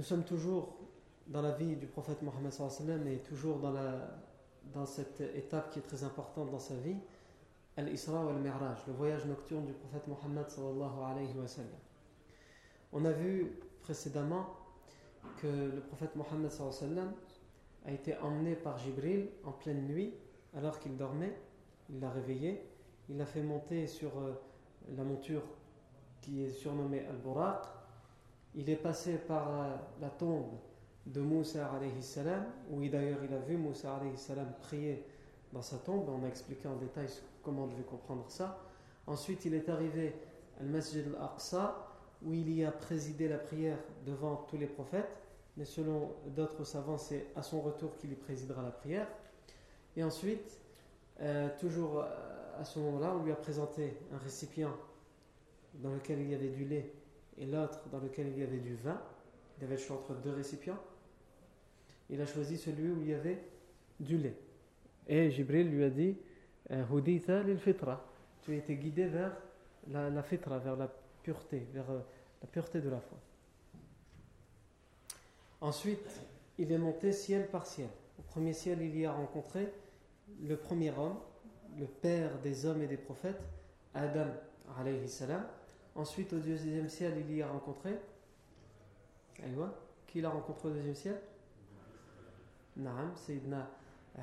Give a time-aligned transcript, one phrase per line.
[0.00, 0.78] Nous sommes toujours
[1.26, 6.50] dans la vie du prophète Mohammed et toujours dans, cette étape qui est très importante
[6.50, 6.96] dans sa vie,
[7.76, 10.46] Al-Isra wa al-Mi'raj, le voyage nocturne du prophète Mohammed
[12.94, 14.46] On a vu précédemment
[15.36, 16.50] que le prophète Mohammed
[17.84, 20.14] a été emmené par Jibril en pleine nuit
[20.56, 21.38] alors qu'il dormait,
[21.90, 22.66] il l'a réveillé,
[23.10, 24.32] il l'a fait monter sur euh,
[24.96, 25.42] la monture
[26.22, 27.79] qui est surnommée Al-Buraq,
[28.54, 30.58] il est passé par euh, la tombe
[31.06, 35.04] de Moussa alayhi salam, où d'ailleurs il a vu Moussa alayhi salam prier
[35.52, 36.08] dans sa tombe.
[36.08, 37.06] On a expliqué en détail
[37.42, 38.58] comment on devait comprendre ça.
[39.06, 40.14] Ensuite, il est arrivé
[40.60, 41.86] al Masjid al-Aqsa,
[42.22, 45.16] où il y a présidé la prière devant tous les prophètes.
[45.56, 49.08] Mais selon d'autres savants, c'est à son retour qu'il y présidera la prière.
[49.96, 50.60] Et ensuite,
[51.20, 52.04] euh, toujours
[52.60, 54.72] à ce moment-là, on lui a présenté un récipient
[55.74, 56.92] dans lequel il y avait du lait
[57.40, 59.00] et l'autre dans lequel il y avait du vin.
[59.58, 60.78] Il avait le choix entre deux récipients.
[62.10, 63.42] Il a choisi celui où il y avait
[63.98, 64.36] du lait.
[65.08, 66.16] Et Jibril lui a dit
[66.70, 68.04] Hudita lil fitra.
[68.42, 69.36] Tu as été guidé vers
[69.88, 70.88] la, la fitra, vers la
[71.22, 72.00] pureté, vers euh,
[72.42, 73.18] la pureté de la foi.
[75.60, 76.20] Ensuite,
[76.58, 77.88] il est monté ciel par ciel.
[78.18, 79.72] Au premier ciel, il y a rencontré
[80.42, 81.18] le premier homme,
[81.78, 83.40] le père des hommes et des prophètes,
[83.94, 84.28] Adam
[84.78, 85.08] alayhi.
[85.94, 87.98] Ensuite, au deuxième ciel, il y a rencontré.
[90.06, 91.20] Qui l'a rencontré au deuxième ciel?
[92.76, 93.68] Naam, Sayyidina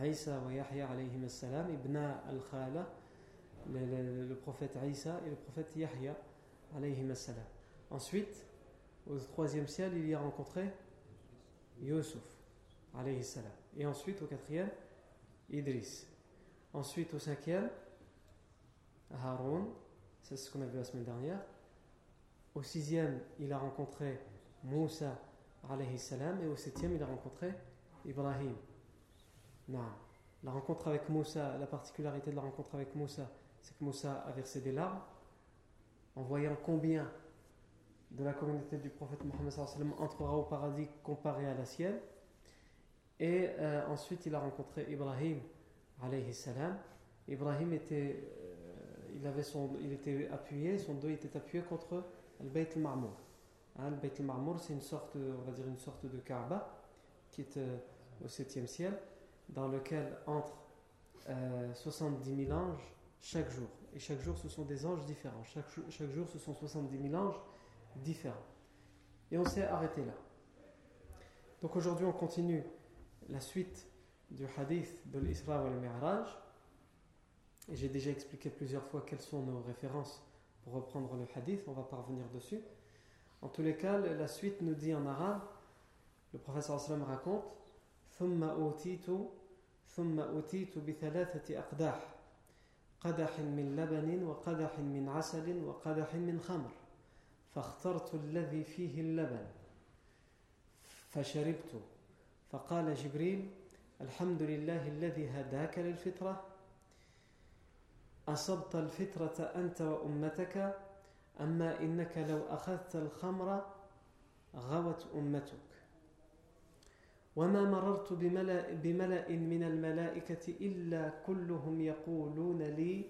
[0.03, 2.87] Isa wa Yahya alayhi salam, Ibna al-Khala,
[3.71, 6.15] le, prophète Isa et le prophète Yahya
[6.75, 7.43] alayhi salam.
[7.89, 8.45] Ensuite,
[9.09, 10.69] au troisième ciel, il y a rencontré
[11.81, 12.23] Yusuf
[12.97, 13.51] alayhi salam.
[13.77, 14.69] Et ensuite, au quatrième,
[15.49, 16.05] Idris.
[16.73, 17.69] Ensuite, au cinquième,
[19.23, 19.67] Haroun,
[20.21, 21.39] c'est ce qu'on a vu la semaine dernière.
[22.57, 24.19] Au sixième, il a rencontré
[24.63, 25.15] Moussa
[25.69, 26.01] alayhi
[26.41, 27.53] et au septième, il a rencontré
[28.03, 28.55] Ibrahim.
[29.69, 29.85] Non.
[30.43, 33.29] La rencontre avec Moussa, la particularité de la rencontre avec Moussa,
[33.61, 34.99] c'est que Moussa a versé des larmes
[36.15, 37.07] en voyant combien
[38.09, 39.53] de la communauté du prophète Mohammed
[39.99, 41.99] entrera au paradis comparé à la sienne.
[43.19, 45.41] Et euh, ensuite, il a rencontré Ibrahim
[46.01, 46.33] alayhi.
[47.27, 48.15] Ibrahim euh,
[49.91, 52.03] était appuyé, son dos était appuyé contre
[52.41, 53.17] le Beit al-Marmour.
[53.79, 56.73] Hein, le Beit al-Marmour, c'est une sorte, on va dire une sorte de Kaaba
[57.29, 57.77] qui est euh,
[58.23, 58.97] au septième ciel,
[59.49, 60.57] dans lequel entrent
[61.73, 63.67] 70 000 anges chaque jour.
[63.93, 65.43] Et chaque jour, ce sont des anges différents.
[65.43, 67.39] Chaque, chaque jour, ce sont 70 000 anges
[67.95, 68.35] différents.
[69.31, 70.13] Et on s'est arrêté là.
[71.61, 72.63] Donc aujourd'hui, on continue
[73.29, 73.87] la suite
[74.29, 76.27] du hadith de l'Isra ou al-Mi'raj.
[77.69, 80.23] Et j'ai déjà expliqué plusieurs fois quelles sont nos références
[80.66, 82.60] pour reprendre le hadith, on va parvenir dessus.
[83.40, 85.40] En tous les cas, la suite nous dit en arabe,
[86.32, 87.44] le professeur sallam raconte
[88.18, 89.06] ثم أوتيت
[89.88, 92.14] ثم أوتيت بثلاثة أقداح
[93.00, 96.70] قدح من لبن وقدح من عسل وقدح من خمر
[97.54, 99.46] فاخترت الذي فيه اللبن
[101.10, 101.80] فشربت
[102.52, 103.50] فقال جبريل
[104.00, 106.44] الحمد لله الذي هداك للفطرة
[108.27, 110.75] أصبت الفطرة أنت وأمتك
[111.39, 113.65] أما إنك لو أخذت الخمر
[114.55, 115.67] غوت أمتك
[117.35, 123.05] وما مررت بملأ, بملأ من الملائكة إلا كلهم يقولون لي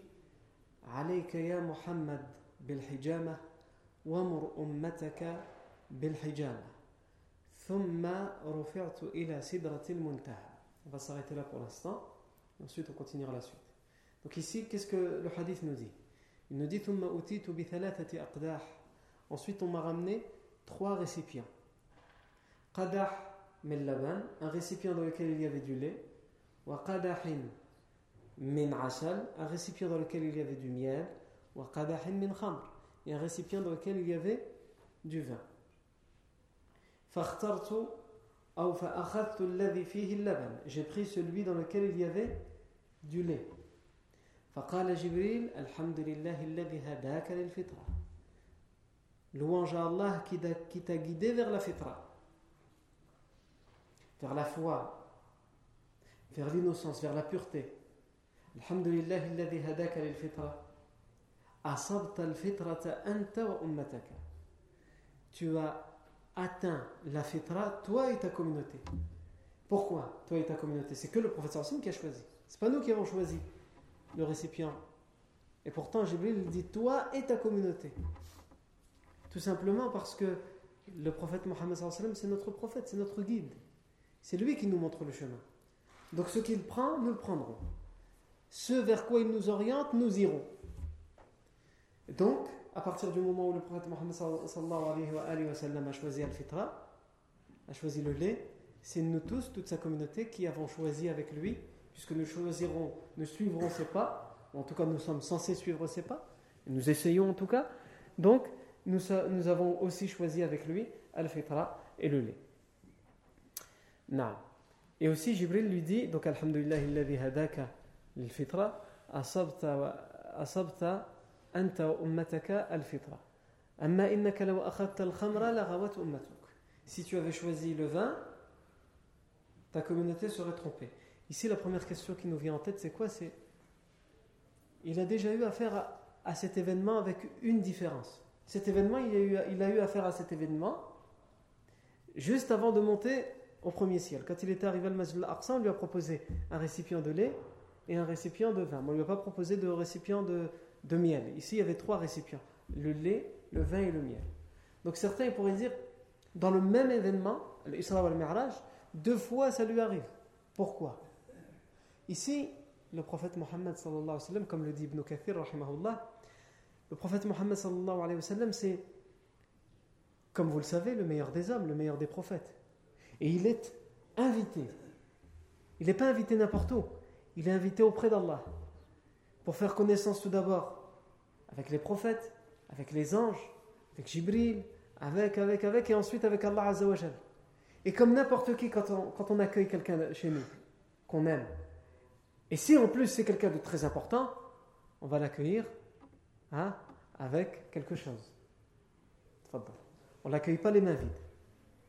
[0.87, 2.25] عليك يا محمد
[2.59, 3.37] بالحجامة
[4.05, 5.43] ومر أمتك
[5.91, 6.67] بالحجامة
[7.57, 8.05] ثم
[8.45, 10.47] رفعت إلى سدرة المنتهى.
[12.59, 13.66] Ensuite, on continuera la suite.
[14.23, 15.89] Donc ici, qu'est-ce que le hadith nous dit?
[16.49, 16.81] Il nous dit
[19.29, 20.23] Ensuite, on m'a ramené
[20.65, 21.45] trois récipients.
[22.73, 23.11] Qadah
[23.63, 23.87] min
[24.41, 26.03] un récipient dans lequel il y avait du lait.
[26.65, 27.41] Wa qadahin
[28.37, 31.07] min un récipient dans lequel il y avait du miel.
[31.55, 32.33] Wa qadahin min
[33.05, 34.45] et un récipient dans lequel il y avait
[35.03, 35.39] du vin.
[37.09, 37.73] Fakhtartu
[38.57, 40.51] ou fa'akhadtu alladhi fihi laban.
[40.65, 42.37] J'ai pris celui dans lequel il y avait
[43.03, 43.47] du lait.
[44.56, 47.87] فقال جبريل الحمد لله الذي هداك للفطرة.
[49.34, 51.96] Louange à Allah qui t'a guidé vers la fitra,
[54.20, 55.08] vers la foi,
[56.37, 57.75] vers l'innocence, vers la pureté.
[58.56, 60.62] Alhamdulillah alladhi hadaka lil fitra.
[61.64, 64.14] Asabta al fitrata anta wa ummataka.
[65.32, 65.82] Tu as
[66.37, 68.78] atteint la fitra, toi et ta communauté.
[69.66, 72.22] Pourquoi toi et ta communauté C'est que le prophète sallam qui a choisi.
[72.49, 73.38] C'est pas nous qui avons choisi
[74.17, 74.73] le récipient.
[75.65, 77.91] Et pourtant, Jibril dit toi et ta communauté.
[79.31, 80.37] Tout simplement parce que
[80.97, 83.53] le prophète Mohammed c'est notre prophète, c'est notre guide.
[84.21, 85.37] C'est lui qui nous montre le chemin.
[86.13, 87.57] Donc ce qu'il prend, nous le prendrons.
[88.49, 90.43] Ce vers quoi il nous oriente, nous irons.
[92.17, 94.15] Donc, à partir du moment où le prophète Mohammed
[95.87, 96.89] a choisi Al-Fitra,
[97.67, 98.49] a choisi le lait,
[98.81, 101.57] c'est nous tous, toute sa communauté, qui avons choisi avec lui,
[101.97, 106.03] puisque nous choisirons, nous suivrons ses pas, en tout cas nous sommes censés suivre ses
[106.03, 106.29] pas,
[106.67, 107.67] nous essayons en tout cas.
[108.19, 108.45] Donc,
[108.85, 109.11] nous,
[109.47, 112.38] avons aussi choisi avec lui Al-Fitra et le lait.
[114.99, 117.67] Et aussi Jibril lui dit, donc Alhamdulillah alladhi hadaka
[118.15, 118.79] lil-fitra,
[119.11, 121.09] asabta,
[121.55, 123.17] anta ummataka al-fitra.
[123.79, 125.51] Amma innaka law akhadta al-khamra.
[126.85, 128.15] Si tu avais choisi le vin,
[129.71, 130.91] ta communauté serait trompée.
[131.29, 133.09] Ici, la première question qui nous vient en tête, c'est quoi?
[133.09, 133.31] C'est
[134.83, 135.89] il a déjà eu affaire
[136.24, 140.77] à, cet événement avec une différence cet événement, il a, eu, affaire à cet événement
[142.15, 143.25] juste avant de monter
[143.62, 144.24] au premier ciel.
[144.25, 147.35] Quand il était arrivé à Masjid al-Aqsa, on lui a proposé un récipient de lait
[147.89, 148.81] et un récipient de vin.
[148.88, 150.50] on ne lui a pas proposé de récipient de,
[150.95, 151.24] miel.
[151.35, 152.39] Ici, il y avait trois récipients
[152.75, 154.24] le lait, le vin et le miel.
[154.85, 155.71] Donc certains pourraient dire,
[156.33, 158.53] dans le même événement, l'Isra al-Mi'raj,
[158.94, 160.03] deux fois ça lui arrive.
[160.56, 161.01] Pourquoi?
[162.07, 162.50] Ici,
[162.94, 163.75] le prophète Mohammed,
[164.48, 165.36] comme le dit Ibn Kathir,
[166.89, 167.57] le prophète Mohammed
[168.51, 168.80] c'est,
[170.33, 172.56] comme vous le savez, le meilleur des hommes, le meilleur des prophètes.
[173.19, 173.74] Et il est
[174.15, 174.62] invité.
[175.80, 176.86] Il n'est pas invité n'importe où.
[177.36, 178.44] Il est invité auprès d'Allah.
[179.44, 180.77] Pour faire connaissance tout d'abord
[181.51, 182.31] avec les prophètes,
[182.69, 183.51] avec les anges,
[183.94, 184.63] avec Jibril,
[185.00, 187.13] avec, avec, avec, et ensuite avec Allah Azzawajal.
[187.86, 190.44] Et comme n'importe qui, quand on, quand on accueille quelqu'un chez nous,
[191.07, 191.45] qu'on aime,
[192.49, 194.29] et si en plus c'est quelqu'un de très important,
[195.01, 195.65] on va l'accueillir
[196.51, 196.73] Hein,
[197.19, 198.31] avec quelque chose.
[200.23, 201.09] On l'accueille pas les mains vides.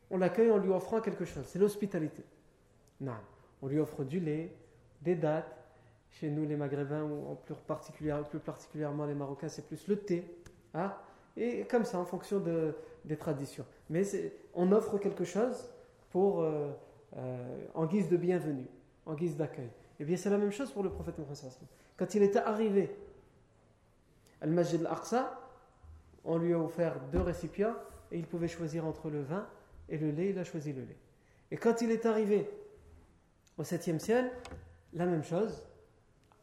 [0.09, 1.45] On l'accueille en lui offrant quelque chose.
[1.45, 2.23] C'est l'hospitalité.
[3.61, 4.53] On lui offre du lait,
[5.01, 5.55] des dates.
[6.11, 7.53] Chez nous, les Maghrébins, ou plus,
[8.39, 10.25] particulièrement, les Marocains, c'est plus le thé.
[10.73, 10.91] Hein,
[11.37, 12.73] et comme ça, en fonction de,
[13.05, 13.65] des traditions.
[13.89, 14.03] Mais
[14.55, 15.69] on offre quelque chose
[16.09, 16.71] pour, euh,
[17.15, 18.65] euh, en guise de bienvenue,
[19.05, 19.69] en guise d'accueil.
[19.99, 21.37] Eh bien, c'est la même chose pour le prophète Mohammed.
[21.97, 22.95] Quand il était arrivé
[24.41, 25.39] Al-Majid al-Aqsa,
[26.23, 27.75] on lui a offert deux récipients
[28.11, 29.45] et il pouvait choisir entre le vin
[29.89, 30.29] et le lait.
[30.29, 30.97] Il a choisi le lait.
[31.51, 32.49] Et quand il est arrivé
[33.57, 34.31] au septième ciel,
[34.93, 35.63] la même chose,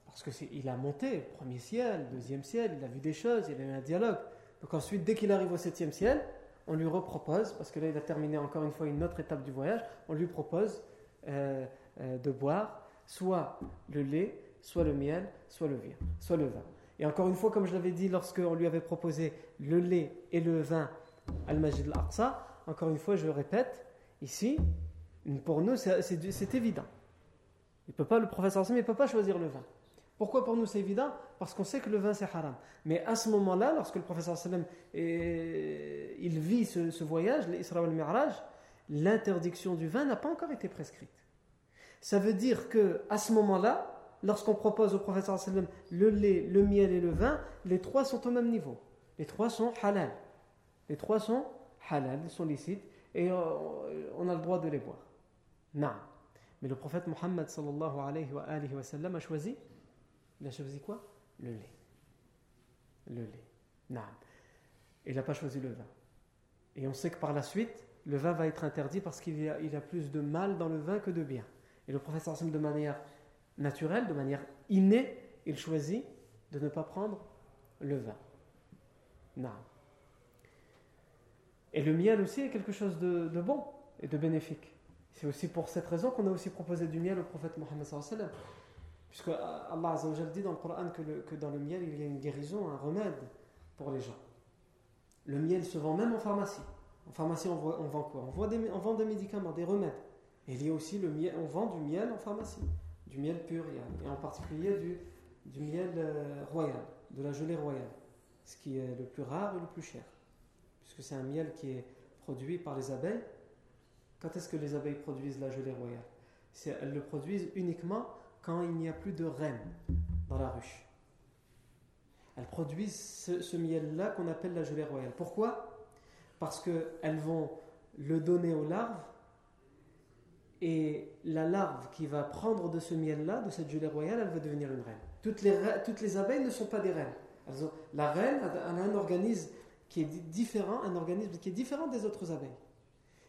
[0.06, 3.64] parce qu'il a monté, premier ciel, deuxième ciel, il a vu des choses, il a
[3.64, 4.18] eu un dialogue.
[4.60, 6.22] Donc ensuite, dès qu'il arrive au septième ciel,
[6.66, 9.42] on lui repropose, parce que là il a terminé encore une fois une autre étape
[9.42, 10.82] du voyage, on lui propose
[11.28, 11.64] euh,
[12.00, 13.58] euh, de boire soit
[13.92, 16.62] le lait, soit le miel, soit le vin, soit le vin.
[16.98, 20.40] Et encore une fois, comme je l'avais dit lorsqu'on lui avait proposé le lait et
[20.40, 20.90] le vin
[21.46, 23.86] Al-Majid al-Aqsa, encore une fois, je le répète,
[24.22, 24.58] ici,
[25.44, 26.84] pour nous, c'est évident.
[27.88, 29.62] Il pas, le professeur il ne peut pas choisir le vin.
[30.18, 31.10] Pourquoi pour nous c'est évident?
[31.38, 32.54] Parce qu'on sait que le vin c'est haram.
[32.84, 38.32] Mais à ce moment-là, lorsque le professeur sallam il vit ce, voyage, l'Isra al-Mi'raj,
[38.88, 41.10] l'interdiction du vin n'a pas encore été prescrite.
[42.06, 43.84] Ça veut dire que à ce moment-là,
[44.22, 45.40] lorsqu'on propose au professeur
[45.90, 48.80] le lait, le miel et le vin, les trois sont au même niveau.
[49.18, 50.12] Les trois sont halal.
[50.88, 51.44] Les trois sont
[51.90, 53.34] halal, sont licites, et euh,
[54.16, 55.04] on a le droit de les boire.
[55.74, 55.90] Non.
[56.62, 59.56] Mais le prophète Mohammed sallallahu alayhi wa, a choisi
[60.40, 61.02] Il a choisi quoi?
[61.40, 61.72] Le lait.
[63.10, 63.44] Le lait.
[63.90, 64.02] Non.
[65.06, 65.86] Il n'a pas choisi le vin.
[66.76, 69.48] Et on sait que par la suite, le vin va être interdit parce qu'il y,
[69.48, 71.42] a plus de mal dans le vin que de bien.
[71.88, 73.00] Et le sallam de manière
[73.58, 76.04] naturelle, de manière innée, il choisit
[76.52, 77.18] de ne pas prendre
[77.80, 78.16] le vin.
[79.36, 79.50] Non.
[81.72, 83.64] Et le miel aussi est quelque chose de, bon
[84.00, 84.72] et de bénéfique.
[85.12, 88.30] C'est aussi pour cette raison qu'on a aussi proposé du miel au prophète Mohammed sallam.
[89.08, 89.94] Puisque Allah
[90.32, 93.14] dit dans le Coran que, dans le miel il y a une guérison, un remède
[93.76, 94.16] pour les gens.
[95.26, 96.60] Le miel se vend même en pharmacie.
[97.08, 98.24] En pharmacie, on, vend quoi?
[98.26, 99.94] On vend, des, on vend, des, médicaments, des remèdes.
[100.48, 102.62] Et il y a aussi le miel, on vend du miel en pharmacie.
[103.06, 103.64] Du miel pur,
[104.04, 104.98] et en particulier du,
[105.46, 107.88] du miel euh, royal, de la gelée royale.
[108.44, 110.04] Ce qui est le plus rare et le plus cher.
[110.82, 111.84] Puisque c'est un miel qui est
[112.24, 113.22] produit par les abeilles
[114.20, 116.02] quand est-ce que les abeilles produisent la gelée royale?
[116.80, 118.06] Elles le produisent uniquement
[118.42, 119.60] quand il n'y a plus de reine
[120.28, 120.86] dans la ruche.
[122.36, 125.12] Elles produisent ce, miel-là qu'on appelle la gelée royale.
[125.16, 125.86] Pourquoi?
[126.38, 127.50] Parce qu'elles vont
[127.98, 129.00] le donner aux larves
[130.62, 134.40] et la larve qui va prendre de ce miel-là, de cette gelée royale, elle va
[134.40, 134.98] devenir une reine.
[135.22, 137.12] Toutes les, toutes les abeilles ne sont pas des reines.
[137.94, 139.50] la reine a un organisme
[139.88, 142.48] qui est différent, un organisme qui est différent des autres abeilles.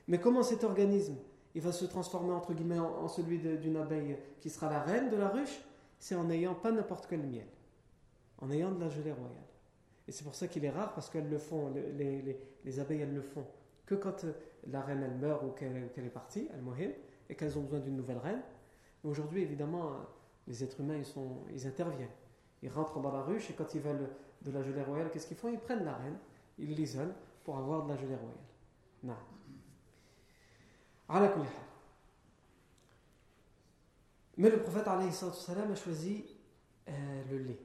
[0.07, 1.15] Mais comment cet organisme
[1.55, 5.17] il va se transformer entre guillemets en, celui d'une abeille qui sera la reine de
[5.17, 5.59] la ruche?
[5.99, 7.47] C'est en n'ayant pas n'importe quel miel,
[8.37, 9.35] en ayant de la gelée royale.
[10.07, 13.13] Et c'est pour ça qu'il est rare parce qu'elles le font, les, les, abeilles elles
[13.13, 13.45] le font
[13.85, 14.33] que quand euh,
[14.69, 16.93] la reine elle meurt ou qu'elle est partie, elle mourit,
[17.29, 18.41] et qu'elles ont besoin d'une nouvelle reine.
[19.03, 19.91] Aujourd'hui évidemment,
[20.47, 22.09] les êtres humains ils, sont, ils interviennent.
[22.63, 24.09] Ils rentrent dans la ruche et quand ils veulent
[24.41, 25.49] de la gelée royale, qu'est-ce qu'ils font?
[25.49, 26.17] Ils prennent la reine,
[26.57, 28.37] ils l'isolent pour avoir de la gelée royale.
[29.03, 29.15] Non.
[34.37, 36.25] Mais le prophète a choisi
[36.89, 37.59] euh, le lait.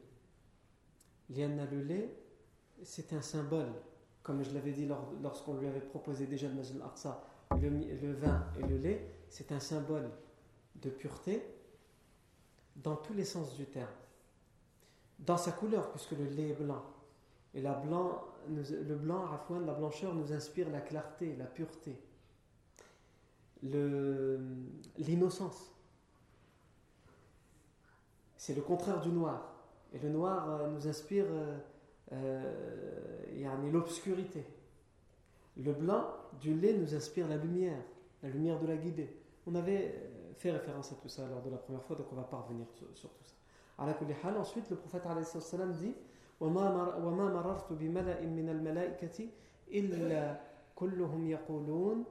[1.29, 2.15] Le lait,
[2.83, 3.73] c'est un symbole,
[4.23, 4.89] comme je l'avais dit
[5.23, 7.25] lorsqu'on lui avait proposé déjà le Masjid al-Aqsa,
[7.61, 10.11] le, vin et le lait, c'est un symbole
[10.77, 11.43] de pureté
[12.77, 13.89] dans tous les sens du terme.
[15.19, 16.85] Dans sa couleur, puisque le lait est blanc.
[17.55, 19.27] Et la blanc, le blanc,
[19.65, 21.99] la blancheur nous inspire la clarté, la pureté
[23.63, 25.73] l'innocence.
[28.37, 29.55] C'est le contraire du noir.
[29.95, 31.59] Et le noir euh, nous inspire euh,
[32.13, 34.45] euh, l'obscurité.
[35.57, 36.07] Le blanc
[36.41, 37.79] du lait nous inspire la lumière,
[38.23, 39.22] la lumière de la guidée.
[39.46, 42.24] On avait fait référence à tout ça lors de la première fois, donc on va
[42.24, 43.34] pas revenir sur, tout ça.
[44.40, 45.04] Ensuite, le prophète
[45.80, 45.96] dit
[46.40, 49.30] وما مررت بملأ من الملائكة
[49.68, 50.42] إلا
[50.76, 52.04] كلهم يقولون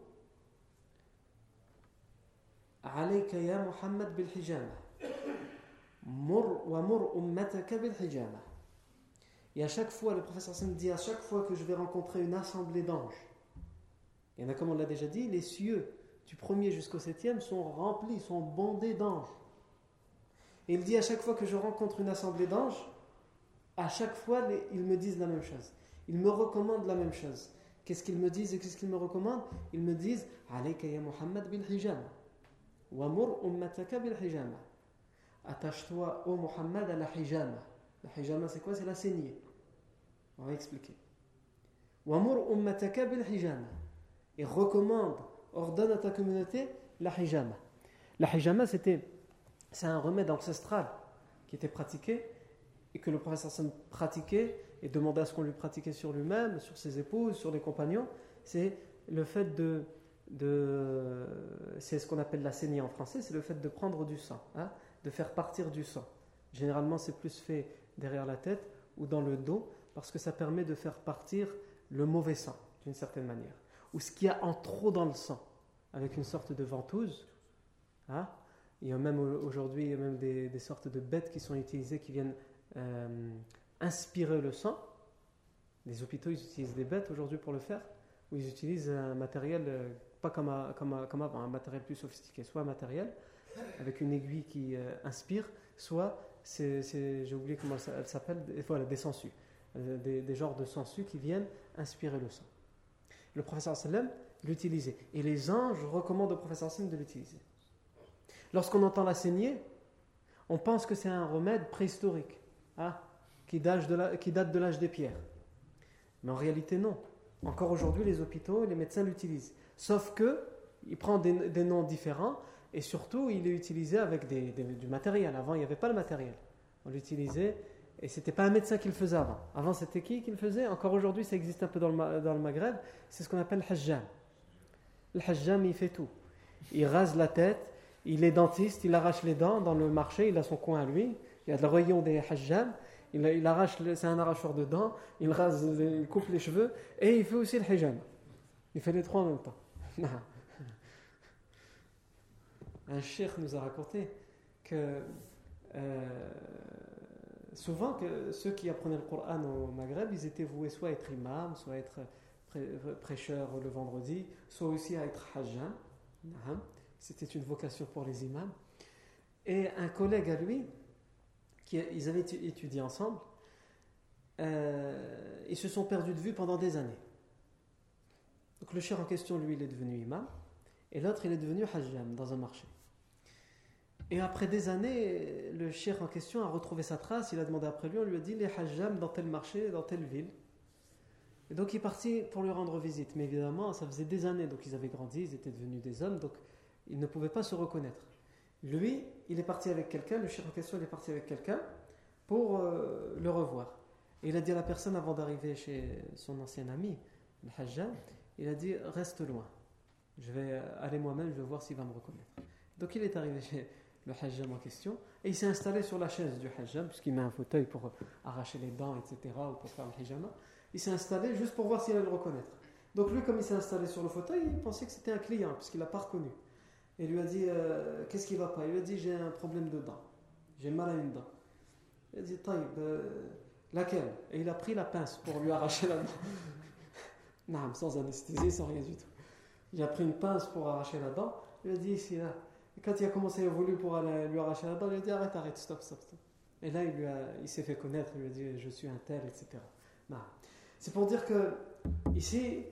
[2.84, 4.74] عليك يا محمد بالحجامة
[6.02, 8.38] مر ومر أمتك بالحجامة
[9.58, 12.20] Et à chaque fois, le professeur Hassan dit à chaque fois que je vais rencontrer
[12.20, 13.16] une assemblée d'anges,
[14.36, 15.96] il y en a comme on l'a déjà dit, les cieux
[16.31, 19.27] du premier jusqu'au septième sont remplis, sont bondés d'anges.
[20.69, 22.81] Et il dit à chaque fois que je rencontre une assemblée d'anges,
[23.75, 25.73] à chaque fois, ils me disent la même chose.
[26.07, 27.49] Ils me recommandent la même chose.
[27.83, 29.43] Qu'est-ce qu'ils me disent et qu'est-ce qu'ils me recommandent?
[29.73, 31.99] Ils me disent Alayka ya Muhammad bil hijama.
[32.93, 34.57] Wamur ummataka bil hijama.
[35.43, 37.61] Attache-toi au Muhammad à la hijama.
[38.05, 38.73] La hijama, c'est quoi?
[38.73, 39.37] C'est la saignée.
[40.39, 40.95] On va expliquer.
[42.05, 43.67] Wamur ummataka bil hijama.
[44.37, 45.17] Et recommande,
[45.53, 47.55] ordonne à ta communauté la hijama.
[48.19, 49.07] La hijama, c'était,
[49.71, 50.87] c'est un remède ancestral
[51.47, 52.23] qui était pratiqué
[52.93, 53.49] et que le prophète
[53.89, 57.59] pratiquait et demandait à ce qu'on lui pratiquait sur lui-même, sur ses épouses, sur les
[57.59, 58.07] compagnons.
[58.43, 58.77] C'est
[59.09, 59.85] le fait de
[60.31, 61.25] de,
[61.79, 64.41] c'est ce qu'on appelle la saignée en français, c'est le fait de prendre du sang,
[64.55, 64.69] hein,
[65.03, 66.05] de faire partir du sang.
[66.53, 67.67] Généralement, c'est plus fait
[67.97, 71.47] derrière la tête ou dans le dos, parce que ça permet de faire partir
[71.91, 73.53] le mauvais sang, d'une certaine manière.
[73.93, 75.41] Ou ce qu'il y a en trop dans le sang,
[75.93, 77.27] avec une sorte de ventouse.
[78.09, 78.27] Hein.
[78.81, 82.35] Il y a même aujourd'hui, même des, sortes de bêtes qui sont utilisées, qui viennent
[82.77, 83.29] euh,
[83.79, 84.77] inspirer le sang.
[85.85, 87.81] Les hôpitaux, ils utilisent des bêtes aujourd'hui pour le faire,
[88.31, 89.89] ou ils utilisent un matériel euh,
[90.21, 93.11] pas comme, comme, comme avant, un matériel plus sophistiqué, soit un matériel
[93.79, 98.43] avec une aiguille qui euh, inspire, soit, j'ai oublié comment elle s'appelle,
[98.87, 99.31] des sangsues,
[99.75, 102.45] euh, des, des, genres de sangsues qui viennent inspirer le sang.
[103.33, 104.09] Le professeur sallam
[104.43, 107.39] l'utilisait, et les anges recommandent au professeur sallam de l'utiliser.
[108.53, 109.61] Lorsqu'on entend la saignée,
[110.49, 112.39] on pense que c'est un remède préhistorique,
[112.77, 112.95] hein,
[113.47, 115.19] qui, date de l'âge des pierres.
[116.23, 116.97] Mais en réalité, non.
[117.45, 119.53] Encore aujourd'hui, les hôpitaux, les médecins l'utilisent.
[119.77, 120.39] Sauf que
[120.87, 122.39] il prend des, noms différents,
[122.73, 125.35] Et surtout, il est utilisé avec du matériel.
[125.35, 126.33] Avant, il n'y avait pas le matériel.
[126.85, 127.55] On l'utilisait
[128.01, 129.37] et c'était pas un médecin qui le faisait avant.
[129.55, 130.65] Avant, c'était qui qui le faisait?
[130.67, 132.75] Encore aujourd'hui, ça existe un peu dans le, Maghreb.
[133.09, 134.01] C'est ce qu'on appelle le hajjam.
[135.13, 136.07] Le hajjam, il fait tout.
[136.71, 137.59] Il rase la tête,
[138.05, 140.85] il est dentiste, il arrache les dents dans le marché, il a son coin à
[140.85, 141.15] lui.
[141.45, 142.73] Il y a le rayon des hajjam.
[143.13, 147.25] Il, arrache, c'est un arracheur de dents, il rase, il coupe les cheveux et il
[147.25, 147.97] fait aussi le hajjam.
[148.73, 149.55] Il fait les trois en même temps.
[152.89, 154.09] un cheikh nous a raconté
[154.63, 155.01] que
[155.75, 156.29] euh,
[157.53, 161.11] souvent que ceux qui apprenaient le Coran au Maghreb, ils étaient voués soit à être
[161.11, 161.99] imam, soit à être
[163.01, 165.71] prêcheur le vendredi, soit aussi à être hajjan.
[166.99, 168.51] C'était une vocation pour les imams.
[169.45, 170.65] Et un collègue à lui,
[171.73, 173.17] ils avaient étudié ensemble,
[174.39, 176.97] euh, ils se sont perdus de vue pendant des années.
[178.59, 180.27] Donc le cher en question, lui, il est devenu imam,
[180.91, 182.65] et l'autre, il est devenu hajjam dans un marché.
[184.11, 187.65] Et après des années, le cher en question a retrouvé sa trace, il a demandé
[187.65, 190.27] après lui, on lui a dit les hajjam dans tel marché, dans telle ville.
[191.49, 193.15] Et donc il est parti pour lui rendre visite.
[193.15, 196.19] Mais évidemment, ça faisait des années, donc ils avaient grandi, ils étaient devenus des hommes,
[196.19, 196.33] donc
[196.87, 198.03] ils ne pouvaient pas se reconnaître.
[198.63, 201.61] Lui, il est parti avec quelqu'un, le cher en question, il est parti avec quelqu'un
[202.27, 203.79] pour euh, le revoir.
[204.23, 206.97] Et il a dit à la personne avant d'arriver chez son ancien ami,
[207.45, 207.93] le hajjam,
[208.37, 209.47] il a dit reste loin.
[210.17, 212.29] Je vais aller moi-même, je vais voir s'il va me reconnaître.
[212.77, 213.69] Donc il est arrivé chez
[214.05, 217.21] le hajjam en question, et il s'est installé sur la chaise du hajjam, puisqu'il met
[217.21, 217.91] un fauteuil pour
[218.25, 220.29] arracher les dents, etc., ou pour faire le hijama.
[220.73, 222.57] Il s'est installé juste pour voir s'il allait le reconnaître.
[222.95, 225.53] Donc lui, comme il s'est installé sur le fauteuil, il pensait que c'était un client,
[225.53, 226.29] puisqu'il l'a pas reconnu.
[226.99, 228.65] Et lui a dit, euh, qu'est-ce qui va pas?
[228.65, 230.01] Il lui a dit, j'ai un problème de dents.
[230.59, 231.25] J'ai mal à une dent.
[232.13, 233.29] Il a dit, taïb, euh,
[233.73, 234.13] laquelle?
[234.31, 236.11] Et il a pris la pince pour lui arracher la dent.
[237.47, 239.05] non, sans anesthésie, sans rien du tout.
[239.73, 241.33] Il a pris une pince pour arracher la dent.
[241.63, 242.33] Il a dit, ici, là.
[242.83, 245.11] Quand il a commencé à évoluer pour aller lui arracher la dent, il a dit
[245.11, 246.19] arrête, arrête, stop, stop, stop.
[246.63, 249.57] Et là, il, s'est fait connaître, il lui a dit je suis un tel, etc.
[250.77, 251.53] C'est pour dire que,
[252.15, 252.65] ici,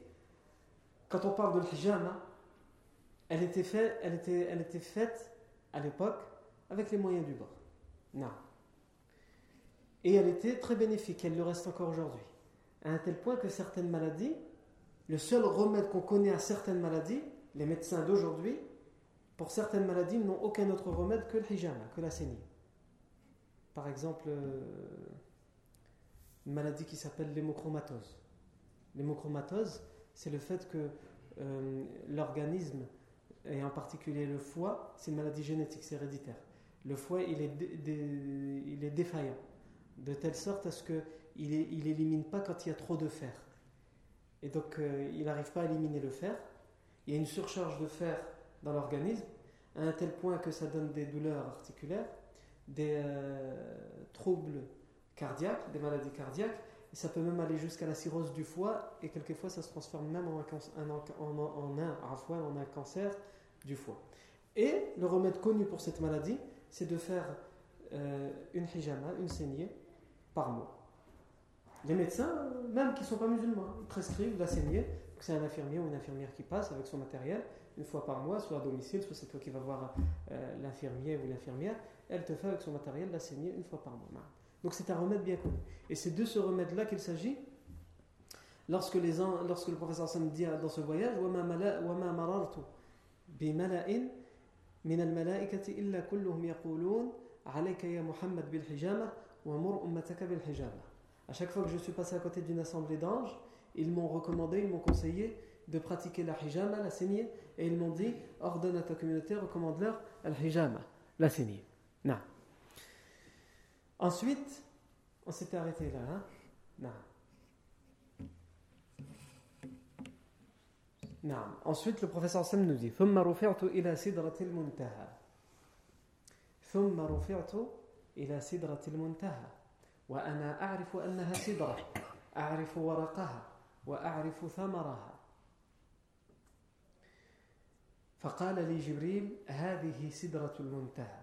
[1.09, 2.25] quand on parle de l'hijama,
[3.29, 5.31] elle était, faite, elle, était, elle était faite
[5.73, 6.19] à l'époque
[6.69, 7.53] avec les moyens du bord.
[8.13, 8.31] Non.
[10.03, 12.23] Et elle était très bénéfique, elle le reste encore aujourd'hui.
[12.83, 14.35] À un tel point que certaines maladies,
[15.07, 17.21] le seul remède qu'on connaît à certaines maladies,
[17.55, 18.57] les médecins d'aujourd'hui,
[19.39, 22.43] pour certaines maladies, n'ont aucun autre remède que le hijama, que la saignée.
[23.73, 24.59] Par exemple, euh,
[26.45, 28.19] une maladie qui s'appelle l'hémochromatose.
[28.95, 29.81] L'hémochromatose,
[30.13, 30.89] c'est le fait que
[31.39, 32.85] euh, l'organisme,
[33.45, 36.35] et en particulier le foie, c'est une maladie génétique, c'est héréditaire.
[36.85, 37.53] Le foie, il est,
[38.67, 39.37] il est défaillant,
[39.99, 41.01] de telle sorte à ce qu'il
[41.37, 43.31] il élimine pas quand il y a trop de fer.
[44.43, 46.35] Et donc, euh, il n'arrive pas à éliminer le fer.
[47.07, 48.19] Il y a une surcharge de fer
[48.63, 49.25] dans l'organisme,
[49.75, 52.07] à un tel point que ça donne des douleurs articulaires,
[52.67, 53.55] des euh,
[54.13, 54.63] troubles
[55.15, 56.57] cardiaques, des maladies cardiaques,
[56.91, 60.07] et ça peut même aller jusqu'à la cirrhose du foie, et quelquefois ça se transforme
[60.07, 63.11] même en un, en, en, un, cancer
[63.65, 64.01] du foie.
[64.55, 66.37] Et le remède connu pour cette maladie,
[66.69, 67.25] c'est de faire
[67.93, 69.69] euh, une hijama, une saignée,
[70.33, 70.75] par mois.
[71.85, 74.85] Les médecins, même qui ne sont pas musulmans, prescrivent la saignée,
[75.19, 77.43] c'est un infirmier ou une infirmière qui passe avec son matériel,
[77.78, 79.94] une fois par mois, soit à domicile, soit c'est toi qui vas voir
[80.30, 81.76] euh, l'infirmier ou l'infirmière,
[82.08, 84.22] elle te fait avec son matériel la saignée une fois par mois.
[84.62, 85.56] Donc c'est un remède bien connu.
[85.90, 87.36] Et c'est de ce remède-là qu'il s'agit
[88.68, 89.12] lorsque, les,
[89.46, 92.58] lorsque le professeur Sam dit dans ce voyage وَمَا مَرَرْتُ
[93.28, 94.00] بِمَلَئٍ
[94.84, 97.12] مِنَ الْمَلَائِكَةِ إِلَّا كُلُّهُمْ يَقُولُونَ
[97.46, 99.08] عَلَيْكَ يَا مُحَمَّدْ بِالْحِجَامَةِ
[99.46, 100.82] وَمُرْ أُمَّتَكَ بِالْحِجَامَةِ
[101.28, 103.36] À chaque fois que je suis passé à côté d'une assemblée d'anges,
[103.74, 105.36] ils m'ont recommandé, ils m'ont conseillé
[105.68, 110.00] de pratiquer la hijama, la saignée, et ils m'ont dit ordonne à ta communauté, recommande-leur
[110.24, 110.80] la hijama,
[111.18, 111.64] la saignée.
[112.04, 112.18] Non.
[113.98, 114.62] Ensuite,
[115.26, 116.00] on s'était arrêté là.
[116.10, 116.22] Hein?
[116.78, 116.90] Non.
[121.24, 121.36] Non.
[121.64, 125.08] Ensuite, le professeur Sam nous dit ثم رفعت إلى سدرة المنتهى
[126.72, 127.52] ثم رفعت
[128.16, 129.46] إلى سدرة المنتهى
[130.08, 131.76] وأنا أعرف أنها سدرة
[132.36, 133.42] أعرف ورقها
[133.86, 135.14] وأعرف ثمرها
[138.19, 141.19] فقال لي جبريل هذه سدرة المنتهى.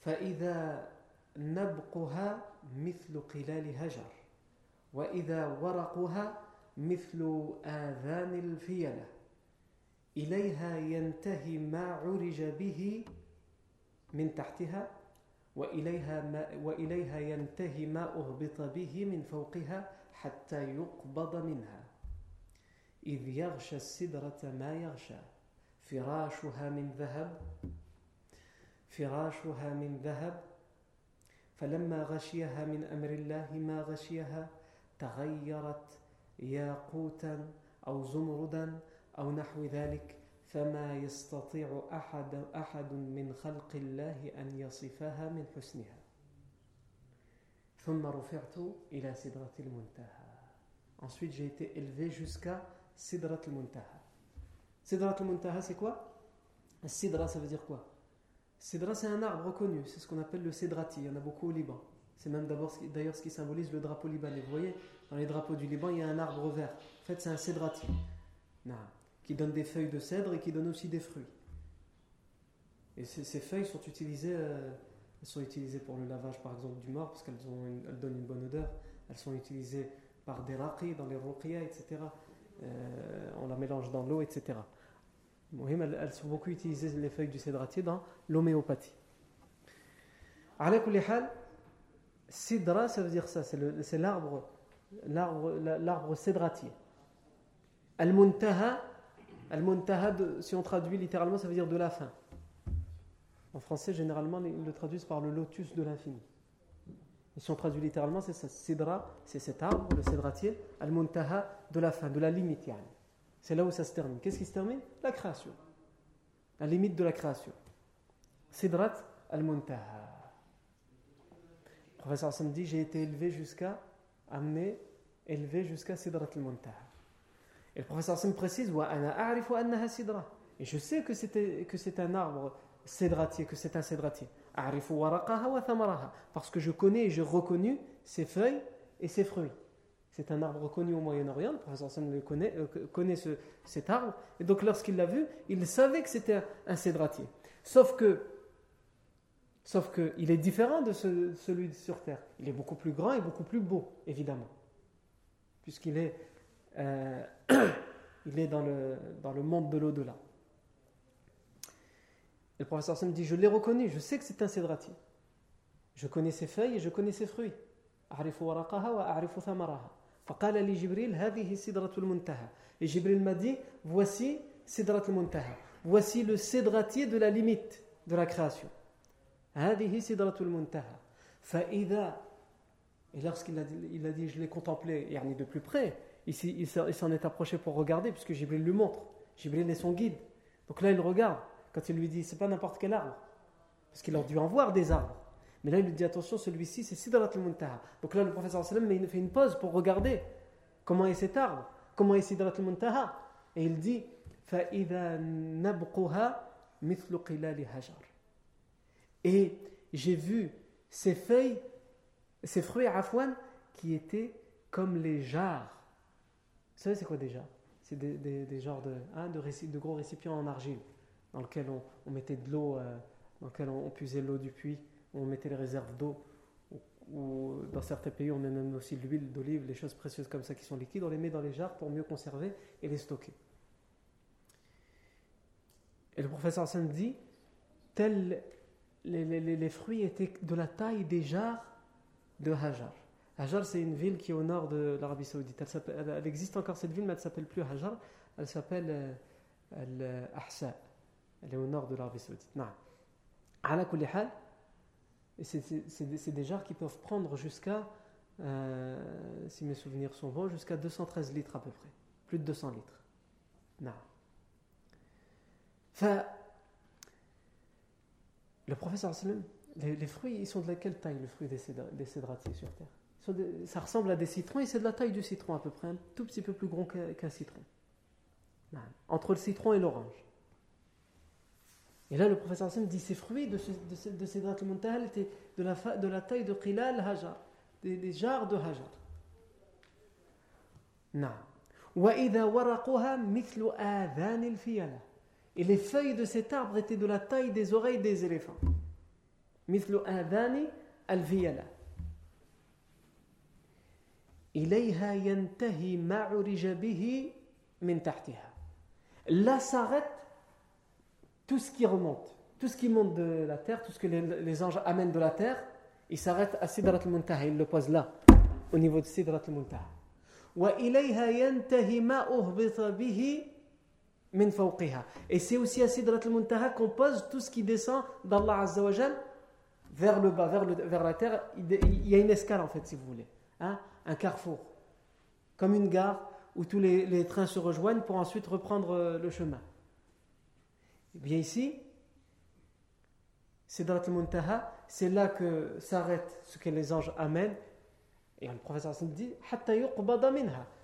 [0.00, 0.88] فإذا
[1.36, 2.44] نبقها
[2.76, 4.12] مثل قلال هجر
[4.92, 6.38] وإذا ورقها
[6.76, 9.04] مثل آذان الفيلة.
[10.16, 13.04] إليها ينتهي ما عرج به
[14.14, 14.90] من تحتها
[15.56, 21.84] وإليها, ما وإليها ينتهي ما أهبط به من فوقها حتى يقبض منها.
[23.06, 25.35] إذ يغشى السدرة ما يغشى.
[25.86, 27.40] فراشها من ذهب
[28.88, 30.42] فراشها من ذهب.
[31.56, 34.48] فلما غشيها من أمر الله ما غشيها
[34.98, 35.98] تغيرت
[36.38, 37.52] ياقوتا
[37.86, 38.80] أو زمردا
[39.18, 40.16] أو نحو ذلك.
[40.46, 45.98] فما يستطيع أحد, أحد من خلق الله أن يصفها من حسنها.
[47.76, 48.58] ثم رفعت
[48.92, 50.26] إلى سدرة المنتهى.
[51.02, 52.62] Ensuite, j'ai été élevé jusqu'à
[52.96, 53.95] Sidrat al-Muntaha.
[54.86, 56.12] Sidrat al-Muntaha, c'est quoi?
[56.86, 57.84] Sidra, ça veut dire quoi?
[58.56, 59.82] Sidra, c'est un arbre reconnu.
[59.84, 61.00] C'est ce qu'on appelle le Sidrati.
[61.00, 61.80] Il y en a beaucoup au Liban.
[62.16, 62.46] C'est même
[62.94, 64.42] d'ailleurs ce qui symbolise le drapeau libanais.
[64.42, 64.76] Vous voyez,
[65.10, 66.70] dans les drapeaux du Liban, il y a un arbre vert.
[67.02, 67.88] En fait, c'est un Sidrati.
[69.24, 71.26] Qui donne des feuilles de cèdre et qui donne aussi des fruits.
[72.96, 74.70] Et ces, feuilles sont utilisées, euh,
[75.20, 77.34] elles sont utilisées pour le lavage, par exemple, du mort, parce qu'elles
[78.00, 78.70] donnent une bonne odeur.
[79.10, 79.90] Elles sont utilisées
[80.24, 81.98] par des raqis, dans les ruqiyas, etc.
[82.62, 84.54] Euh, on la mélange dans l'eau, etc.
[85.52, 88.94] Elles sont beaucoup utilisées, les feuilles du cédratier, dans l'homéopathie.
[92.28, 94.48] Sidra, ça veut dire ça, c'est l'arbre,
[95.06, 96.70] l'arbre cédratier.
[97.98, 98.82] Al-Muntaha,
[100.40, 102.10] si on traduit littéralement, ça veut dire de la fin.
[103.54, 106.20] En français, généralement, ils le traduisent par le lotus de l'infini.
[107.36, 108.48] Et si on traduit littéralement, c'est ça.
[108.48, 110.58] C'est cet arbre, le cédratier.
[110.80, 112.68] Al-Muntaha, de la fin, de la limite.
[113.46, 114.18] C'est là où ça se termine.
[114.18, 114.80] Qu'est-ce qui se termine?
[115.04, 115.52] La création.
[116.58, 117.52] La limite de la création.
[118.50, 118.96] Sidrat
[119.30, 120.32] Al-Muntaha.
[121.92, 123.80] Le professeur Hassan dit J'ai été élevé jusqu'à,
[124.32, 124.80] amené,
[125.28, 126.74] élevé jusqu'à Sidrat Al-Muntaha.
[127.76, 128.72] Et le professeur Hassan précise
[130.58, 132.52] Et je sais que c'est un arbre
[132.84, 134.26] cédratier, que c'est un cédratier.
[136.34, 138.60] Parce que je connais et j'ai reconnu ses feuilles
[138.98, 139.52] et ses fruits.
[140.16, 144.44] C'est un arbre reconnu au Moyen-Orient, le professeur Sam le connaît, euh, cet arbre, et
[144.44, 147.26] donc lorsqu'il l'a vu, il savait que c'était un, cédratier.
[147.62, 148.22] Sauf que,
[149.62, 152.22] sauf que il est différent de celui sur Terre.
[152.40, 154.48] Il est beaucoup plus grand et beaucoup plus beau, évidemment,
[155.60, 156.14] puisqu'il est,
[156.78, 157.22] euh,
[158.26, 160.16] dans, le, dans le monde de l'au-delà.
[162.58, 164.94] Le professeur Sam dit Je l'ai reconnu, je sais que c'est un cédratier.
[165.94, 167.52] Je connais ses feuilles et je connais ses fruits.
[172.79, 175.55] Et Jibril m'a dit Voici Sidrat al-Muntaha.
[175.83, 178.69] Voici le cédratier de la limite de la création.
[179.55, 180.95] هذه سدرة المنتهى
[181.41, 182.17] فإذا
[183.13, 186.65] Et lorsqu'il a, il a dit, je l'ai contemplé yani de plus près, il, il
[186.65, 189.01] s'en est approché pour regarder, puisque Jibril lui montre.
[189.35, 190.13] Jibril est son guide.
[190.69, 191.37] Donc là, il regarde.
[191.73, 193.17] Quand il lui dit, c'est pas n'importe quel arbre.
[193.91, 195.13] Parce qu'il a dû en voir des arbres.
[195.66, 197.82] Mais là, il lui dit attention, celui-ci, c'est Sidrat al-Muntaha.
[198.00, 200.22] Donc là, le professeur sallam fait une pause pour regarder
[200.84, 203.18] comment est cet arbre, comment est Sidrat al-Muntaha.
[203.56, 204.04] Et il dit
[209.24, 209.58] Et
[209.92, 210.52] j'ai vu
[210.88, 211.58] ces feuilles,
[212.44, 213.34] ces fruits afwan
[213.74, 215.82] qui étaient comme les jarres.
[216.76, 217.48] Vous savez, c'est quoi des jarres?
[217.82, 220.78] C'est des, des, des, genres de, hein, de, réci, de, gros récipients en argile
[221.32, 222.96] dans lesquels on, on mettait de l'eau, euh,
[223.40, 224.78] dans lequel on, on puisait l'eau du puits
[225.16, 226.16] on mettait les réserves d'eau,
[227.12, 230.54] ou, dans certains pays on met même aussi l'huile d'olive, les choses précieuses comme ça
[230.54, 232.52] qui sont liquides, on les met dans les jarres pour mieux conserver
[232.82, 233.32] et les stocker.
[236.16, 237.14] Et le professeur Hassan dit,
[237.94, 238.42] tels
[239.04, 241.64] les, fruits étaient de la taille des jarres
[242.40, 242.92] de Hajar.
[243.38, 245.62] Hajar, c'est une ville qui est au nord de l'Arabie Saoudite.
[245.88, 247.98] Elle, existe encore cette ville, mais elle ne s'appelle plus Hajar,
[248.38, 250.74] elle s'appelle euh, Al-Ahsa.
[251.42, 252.48] Elle est au nord de l'Arabie Saoudite.
[252.56, 252.66] Non.
[255.42, 257.86] C'est des jarres qui peuvent prendre jusqu'à,
[258.40, 258.96] euh,
[259.48, 261.88] si mes souvenirs sont bons, jusqu'à 213 litres à peu près.
[262.26, 263.00] Plus de 200 litres.
[263.80, 263.92] Non.
[265.94, 266.24] Enfin,
[268.66, 269.12] le professeur
[269.76, 272.86] les, les, fruits, ils sont de quelle taille, le fruit des, cédratiers sur Terre?
[273.66, 275.88] Ça ressemble à des citrons et c'est de la taille du citron à peu près,
[275.88, 277.60] un tout petit peu plus grand qu'un citron.
[278.72, 278.80] Non.
[279.08, 280.25] Entre le citron et l'orange.
[282.10, 284.62] Et là, le professeur Hassan dit ces fruits de, ce, de, ce, de ces dracs
[284.62, 287.36] étaient de la, de la taille de Qilal Hajar,
[287.82, 288.90] des, des jarres de Hajar.
[291.14, 291.32] Non.
[295.56, 298.56] Et les feuilles de cet arbre étaient de la taille des oreilles des éléphants.
[309.28, 310.15] Là s'arrête
[311.46, 314.62] tout ce qui remonte, tout ce qui monte de la terre, tout ce que les,
[314.62, 315.56] anges amènent de la terre,
[316.10, 318.12] il s'arrête à Sidrat al-Muntaha, il le pose là,
[318.72, 319.84] au niveau de Sidrat al-Muntaha.
[325.28, 328.92] Et c'est aussi à Sidrat al-Muntaha qu'on pose tout ce qui descend d'Allah Azza wa
[328.92, 329.12] Jal
[329.92, 331.42] vers le bas, vers, vers la terre.
[331.56, 333.26] Il y a une escale en fait, si vous voulez.
[333.60, 333.78] Hein?
[334.04, 334.58] Un carrefour.
[335.56, 339.30] Comme une gare où tous les, les, trains se rejoignent pour ensuite reprendre euh, le
[339.30, 339.60] chemin.
[341.15, 341.81] Et bien ici,
[343.67, 347.55] Sidrat al-Muntaha, c'est là que s'arrête ce que les anges amènent.
[348.39, 349.33] Et le professeur dit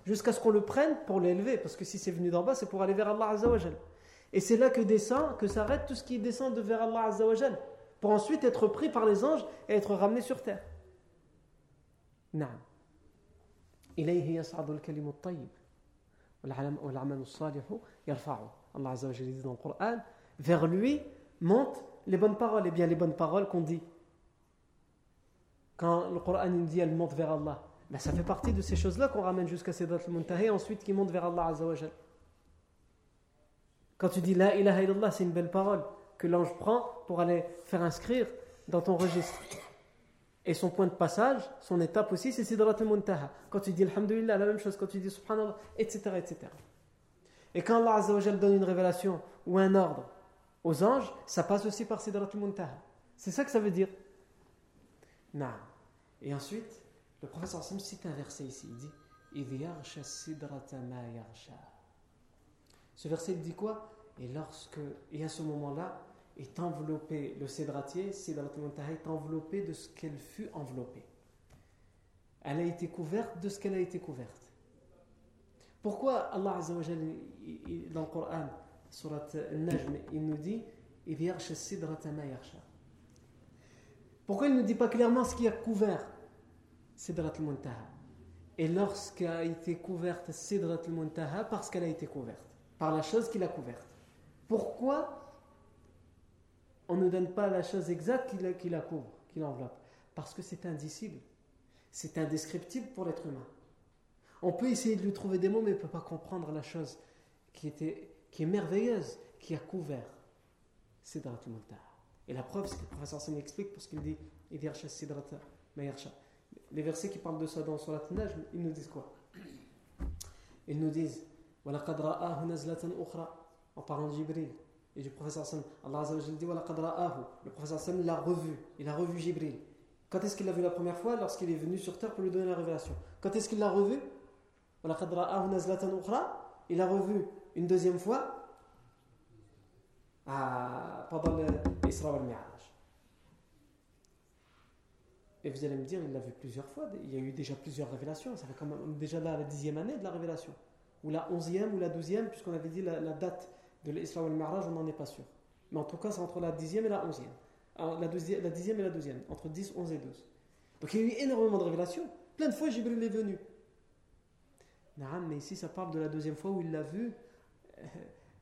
[0.04, 1.58] jusqu'à ce qu'on le prenne pour l'élever.
[1.58, 3.74] Parce que si c'est venu d'en bas, c'est pour aller vers Allah Azzawajal.
[4.32, 7.58] Et c'est là que descend, que s'arrête tout ce qui descend de vers Allah Azzawajal.
[8.00, 10.62] Pour ensuite être pris par les anges et être ramené sur terre.
[12.34, 12.58] نعم
[13.98, 15.48] إليه يصعد الكلم الطيب
[16.82, 17.64] والعمل الصالح
[18.06, 19.96] يرفعه Allah Azza wa dit dans le Coran
[20.39, 21.01] vers lui
[21.41, 23.81] montent les bonnes paroles et bien les bonnes paroles qu'on dit
[25.77, 28.75] quand le Coran nous dit elle monte vers Allah ben, ça fait partie de ces
[28.75, 31.75] choses-là qu'on ramène jusqu'à Sidat al-Muntaha et ensuite qui monte vers Allah Azza wa
[33.97, 35.83] quand tu dis La ilaha illallah c'est une belle parole
[36.17, 38.27] que l'ange prend pour aller faire inscrire
[38.67, 39.39] dans ton registre
[40.45, 43.31] et son point de passage, son étape aussi, c'est Sidrat al-Muntaha.
[43.49, 44.75] Quand tu dis Alhamdulillah, la même chose.
[44.75, 46.11] Quand tu dis Subhanallah, etc.
[46.17, 46.37] etc.
[47.55, 50.09] Et quand Allah Azza donne une révélation ou un ordre
[50.63, 52.77] aux anges, ça passe aussi par Sidrat al-Muntaha.
[53.17, 53.89] C'est ça que ça veut dire.
[55.33, 55.53] Na.
[56.21, 56.81] Et ensuite,
[57.21, 58.67] le professeur Sam cite un verset ici.
[59.35, 59.65] Il dit
[62.95, 63.89] Ce verset dit quoi?
[64.19, 64.79] Et lorsque,
[65.11, 65.99] et à ce moment-là,
[66.37, 71.05] est enveloppé, le cédratier, Sidrat Muntaha est enveloppé de ce qu'elle fut enveloppée.
[72.41, 74.51] Elle a été couverte de ce qu'elle a été couverte.
[75.81, 78.49] Pourquoi Allah Azza wa dans le Coran,
[78.93, 80.61] surat Al-Najm, il nous dit
[84.25, 86.05] Pourquoi il ne dit pas clairement ce qui a couvert
[86.95, 87.87] Sidrat al-Muntaha?
[88.59, 92.45] Et lorsqu'a été couverte Sidrat al-Muntaha, parce qu'elle a été couverte,
[92.77, 93.83] par la chose qu'il a couverte.
[94.47, 95.19] Pourquoi
[96.87, 99.79] on ne donne pas la chose exacte qui la, couvre, qui l'enveloppe?
[100.13, 101.19] Parce que c'est indicible.
[101.89, 103.45] C'est indescriptible pour l'être humain.
[104.43, 106.61] On peut essayer de lui trouver des mots, mais il ne peut pas comprendre la
[106.61, 106.99] chose
[107.53, 110.09] qui, était, qui est merveilleuse, qui a couvert
[111.03, 111.79] Sidrat Muntaha.
[112.27, 114.17] Et la preuve, c'est que le professeur Sam explique, parce qu'il dit
[114.87, 115.35] Sidrata
[116.71, 119.13] Les versets qui parlent de ça dans Surat Naj, ils nous disent quoi?
[120.67, 121.23] Ils nous disent
[121.65, 121.73] en
[123.81, 124.49] parlant de Jibril
[124.95, 125.61] et du professeur Sam.
[125.85, 126.03] Allah
[126.39, 128.57] dit Le professeur Sam l'a revu.
[128.79, 129.59] Il a revu Jibril.
[130.09, 131.17] Quand est-ce qu'il l'a vu la première fois?
[131.17, 132.95] Lorsqu'il est venu sur terre pour lui donner la révélation.
[133.21, 133.99] Quand est-ce qu'il l'a revu?
[136.69, 138.43] Il l'a revu une deuxième fois
[140.25, 141.37] pendant
[141.83, 142.53] l'Isra al-Mi'raj.
[145.43, 146.89] Et vous allez me dire, il l'a vu plusieurs fois.
[147.03, 148.35] Il y a eu déjà plusieurs révélations.
[148.37, 150.53] Ça fait quand même déjà là la dixième année de la révélation.
[151.03, 153.49] Ou la onzième ou la douzième, puisqu'on avait dit la, date
[153.83, 155.25] de l'Isra le Mi'raj, on n'en est pas sûr.
[155.71, 157.31] Mais en tout cas, c'est entre la dixième et la onzième.
[157.77, 160.25] La, la dixième et la douzième, entre 10, 11 et 12.
[160.79, 162.07] Donc il y a eu énormément de révélations.
[162.37, 163.37] Plein de fois, Jibril est venu.
[164.97, 167.13] mais ici, ça parle de la deuxième fois où il l'a vu.
[167.83, 167.87] Euh,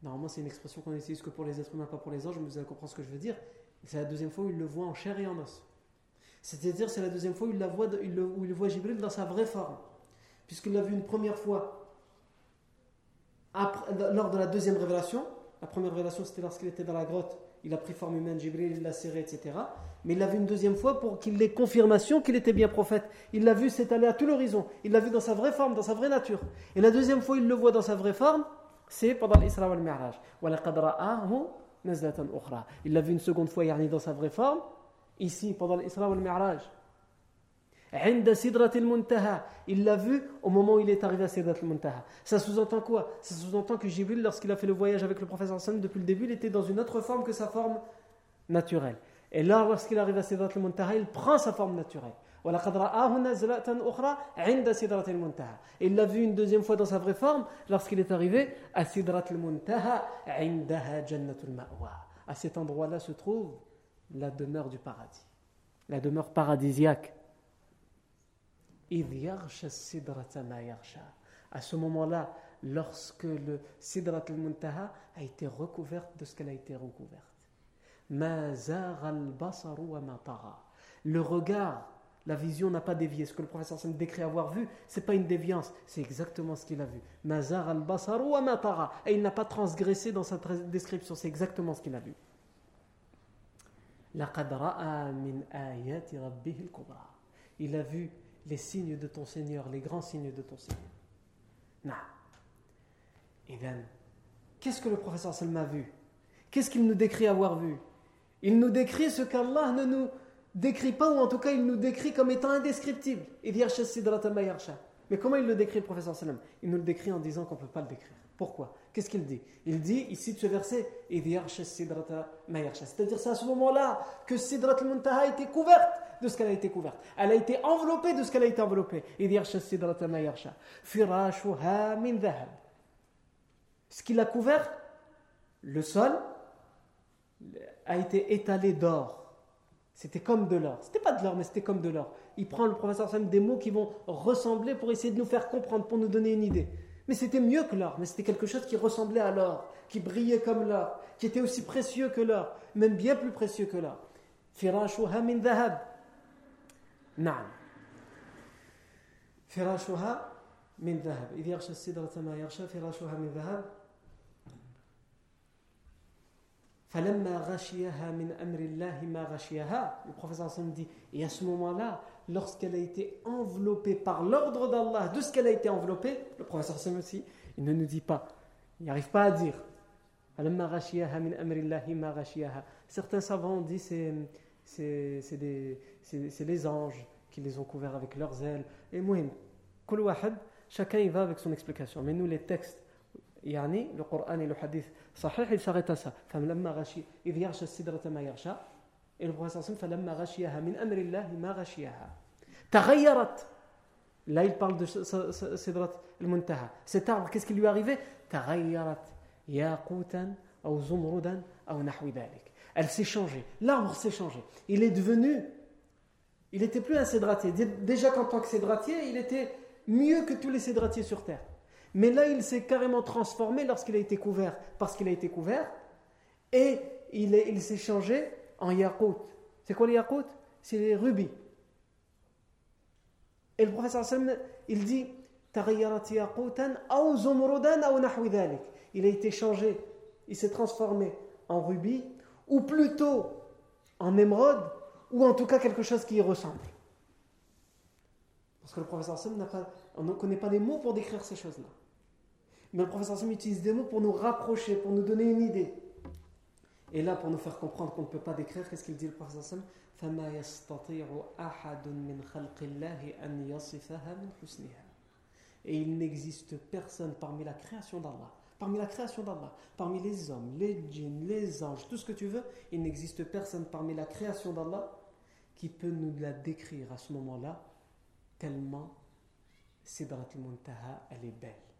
[0.04, 2.38] normalement, c'est une expression qu'on utilise que pour les êtres humains, pas pour les anges,
[2.38, 3.36] mais vous allez comprendre ce que je veux dire.
[3.86, 5.63] C'est la deuxième fois où il le voit en chair et en os.
[6.41, 9.45] C'est-à-dire, c'est la deuxième fois où il, la voit, il voit Jibril dans sa vraie
[9.45, 9.77] forme.
[10.47, 11.82] Puisqu'il l'a vu une première fois
[13.54, 15.25] lors de la deuxième révélation,
[15.62, 18.71] la première révélation c'était lorsqu'il était dans la grotte, il a pris forme humaine, Jibril,
[18.77, 19.51] il l'a serré, etc.
[20.04, 23.04] Mais il l'a vu une deuxième fois pour qu'il ait confirmation qu'il était bien prophète.
[23.34, 24.65] Il l'a vu s'étaler à tout l'horizon.
[24.84, 26.39] Il l'a vu dans sa vraie forme, dans sa vraie nature.
[26.75, 28.43] Et la deuxième fois, il le voit dans sa vraie forme,
[28.91, 30.19] c'est pendant l'Isra wal Mi'raj.
[32.84, 34.60] Il l'a vu une seconde fois, dans sa vraie forme,
[35.17, 36.60] ici, pendant l'Isra wal Mi'raj.
[39.67, 42.04] Il l'a vu au moment où il est arrivé à Sidrat al-Muntaha.
[42.25, 43.10] Ça sous-entend quoi?
[43.21, 46.06] Ça sous-entend que Jibril, lorsqu'il a fait le voyage avec le professeur Hassan, depuis le
[46.06, 47.80] début, il était dans une autre forme que sa forme
[48.49, 48.97] naturelle.
[49.32, 52.12] Et là, lorsqu'il arrive à Sidrat al-Muntaha, il prend sa forme naturelle.
[52.43, 52.51] Il
[55.95, 60.08] l'a vu une deuxième fois dans sa vraie forme lorsqu'il est arrivé à Sidrat al-Muntaha.
[62.27, 63.54] À cet endroit-là se trouve
[64.13, 65.25] la demeure du paradis,
[65.89, 67.13] la demeure paradisiaque.
[71.51, 76.75] À ce moment-là, lorsque le Sidrat al-Muntaha a été recouverte de ce qu'elle a été
[76.75, 77.23] recouverte.
[81.04, 81.88] Le regard,
[82.27, 83.25] la vision n'a pas dévié.
[83.25, 86.55] Ce que le professeur Sam décrit avoir vu, ce n'est pas une déviance, c'est exactement
[86.55, 86.99] ce qu'il a vu.
[89.05, 92.13] Et il n'a pas transgressé dans sa description, c'est exactement ce qu'il a vu.
[97.60, 98.12] Il a vu
[98.45, 100.81] les signes de ton Seigneur, les grands signes de ton Seigneur.
[101.84, 101.93] Non.
[104.60, 105.91] qu'est-ce que le professeur Sallam a vu?
[106.51, 107.77] Qu'est-ce qu'il nous décrit avoir vu?
[108.41, 110.10] Il nous décrit ce qu'Allah ne nous
[110.55, 113.23] décrit pas, ou en tout cas il nous décrit comme étant indescriptible.
[113.43, 117.55] Mais comment il le décrit le professeur Sallam Il nous le décrit en disant qu'on
[117.55, 118.15] ne peut pas le décrire.
[118.37, 118.73] Pourquoi?
[118.91, 119.41] Qu'est-ce qu'il dit?
[119.65, 125.27] Il dit ici de ce verset C'est-à-dire c'est à ce moment-là que Sidrat al-Muntaha a
[125.27, 126.97] été couverte de ce qu'elle a été couverte.
[127.17, 129.03] Elle a été enveloppée de ce qu'elle a été enveloppée.
[133.89, 134.71] Ce qu'il a couvert,
[135.61, 136.11] le sol,
[137.85, 139.20] a été étalé d'or.
[139.93, 140.80] C'était comme de l'or.
[140.82, 142.13] C'était pas de l'or, mais c'était comme de l'or.
[142.38, 145.49] Il prend le professeur Sam des mots qui vont ressembler pour essayer de nous faire
[145.49, 146.67] comprendre, pour nous donner une idée.
[147.08, 150.39] Mais c'était mieux que l'or, mais c'était quelque chose qui ressemblait à l'or, qui brillait
[150.39, 153.97] comme l'or, qui était aussi précieux que l'or, même bien plus précieux que l'or.
[154.54, 155.80] Firashuha min dhahab.
[157.17, 157.45] Naam.
[159.47, 160.32] Firashuha
[160.80, 161.30] min dhahab.
[161.38, 163.65] Il yarsha sidrata ma firashuha min dhahab.
[166.93, 167.01] Le
[170.13, 175.21] professeur Hassan dit, et à ce moment-là, lorsqu'elle a été enveloppée par l'ordre d'Allah, de
[175.21, 177.23] ce qu'elle a été enveloppée, le professeur Hassan aussi,
[177.58, 178.27] il ne nous dit pas,
[178.80, 179.63] il n'arrive pas à dire.
[182.88, 184.13] Certains savants ont dit c'est
[184.63, 188.65] c'est les anges qui les ont couverts avec leurs ailes.
[188.91, 189.30] Et mouhim,
[190.67, 192.01] chacun y va avec son explication.
[192.01, 192.82] Mais nous, les textes,
[193.43, 197.62] yani, le Coran et le Hadith, صحيح il s'arrête à ça فلما غشي إذ يغشى
[197.62, 198.52] السدرة ما يغشى
[199.20, 202.11] et le prophète صلى فلما غشيها من أمر الله ما غشيها
[202.70, 203.46] تغيرت
[204.28, 207.98] là il parle de Sidrat al-Muntaha cet arbre qu'est-ce qui lui est arrivé
[208.30, 209.12] تغيرت
[209.48, 215.44] ياقوتا أو زمردا أو نحو ذلك elle s'est changée l'arbre s'est changé il est devenu
[216.52, 219.52] il était plus un cédratier déjà qu'en tant que cédratier il était
[219.88, 221.40] mieux que tous les cédratiers sur terre
[221.93, 225.69] mais là, il s'est carrément transformé lorsqu'il a été couvert, parce qu'il a été couvert,
[226.54, 226.80] et
[227.13, 229.17] il, s'est changé en yakout.
[229.65, 230.25] C'est quoi les yakout?
[230.62, 231.30] C'est les rubis.
[233.58, 234.06] Et le professeur
[234.67, 235.08] il dit
[238.93, 239.77] il a été changé,
[240.27, 241.13] il s'est transformé
[241.49, 242.04] en rubis,
[242.47, 243.25] ou plutôt
[243.99, 244.63] en émeraude,
[245.12, 246.60] ou en tout cas quelque chose qui y ressemble.
[248.62, 251.23] Parce que le professeur Hassan n'a pas, on ne connaît pas les mots pour décrire
[251.23, 251.67] ces choses-là.
[252.73, 255.73] Mais le professeur Sam utilise des mots pour nous rapprocher, pour nous donner une idée.
[256.93, 259.13] Et là, pour nous faire comprendre qu'on ne peut pas décrire, qu'est-ce qu'il dit le
[259.13, 259.63] professeur Sam
[265.65, 270.57] Et il n'existe personne parmi la création d'Allah, parmi la création d'Allah, parmi les hommes,
[270.57, 274.53] les djinns, les anges, tout ce que tu veux, il n'existe personne parmi la création
[274.53, 274.91] d'Allah
[275.55, 277.63] qui peut nous la décrire à ce moment-là,
[278.39, 278.95] tellement
[279.84, 281.70] Sidrat al-Muntaha, elle est belle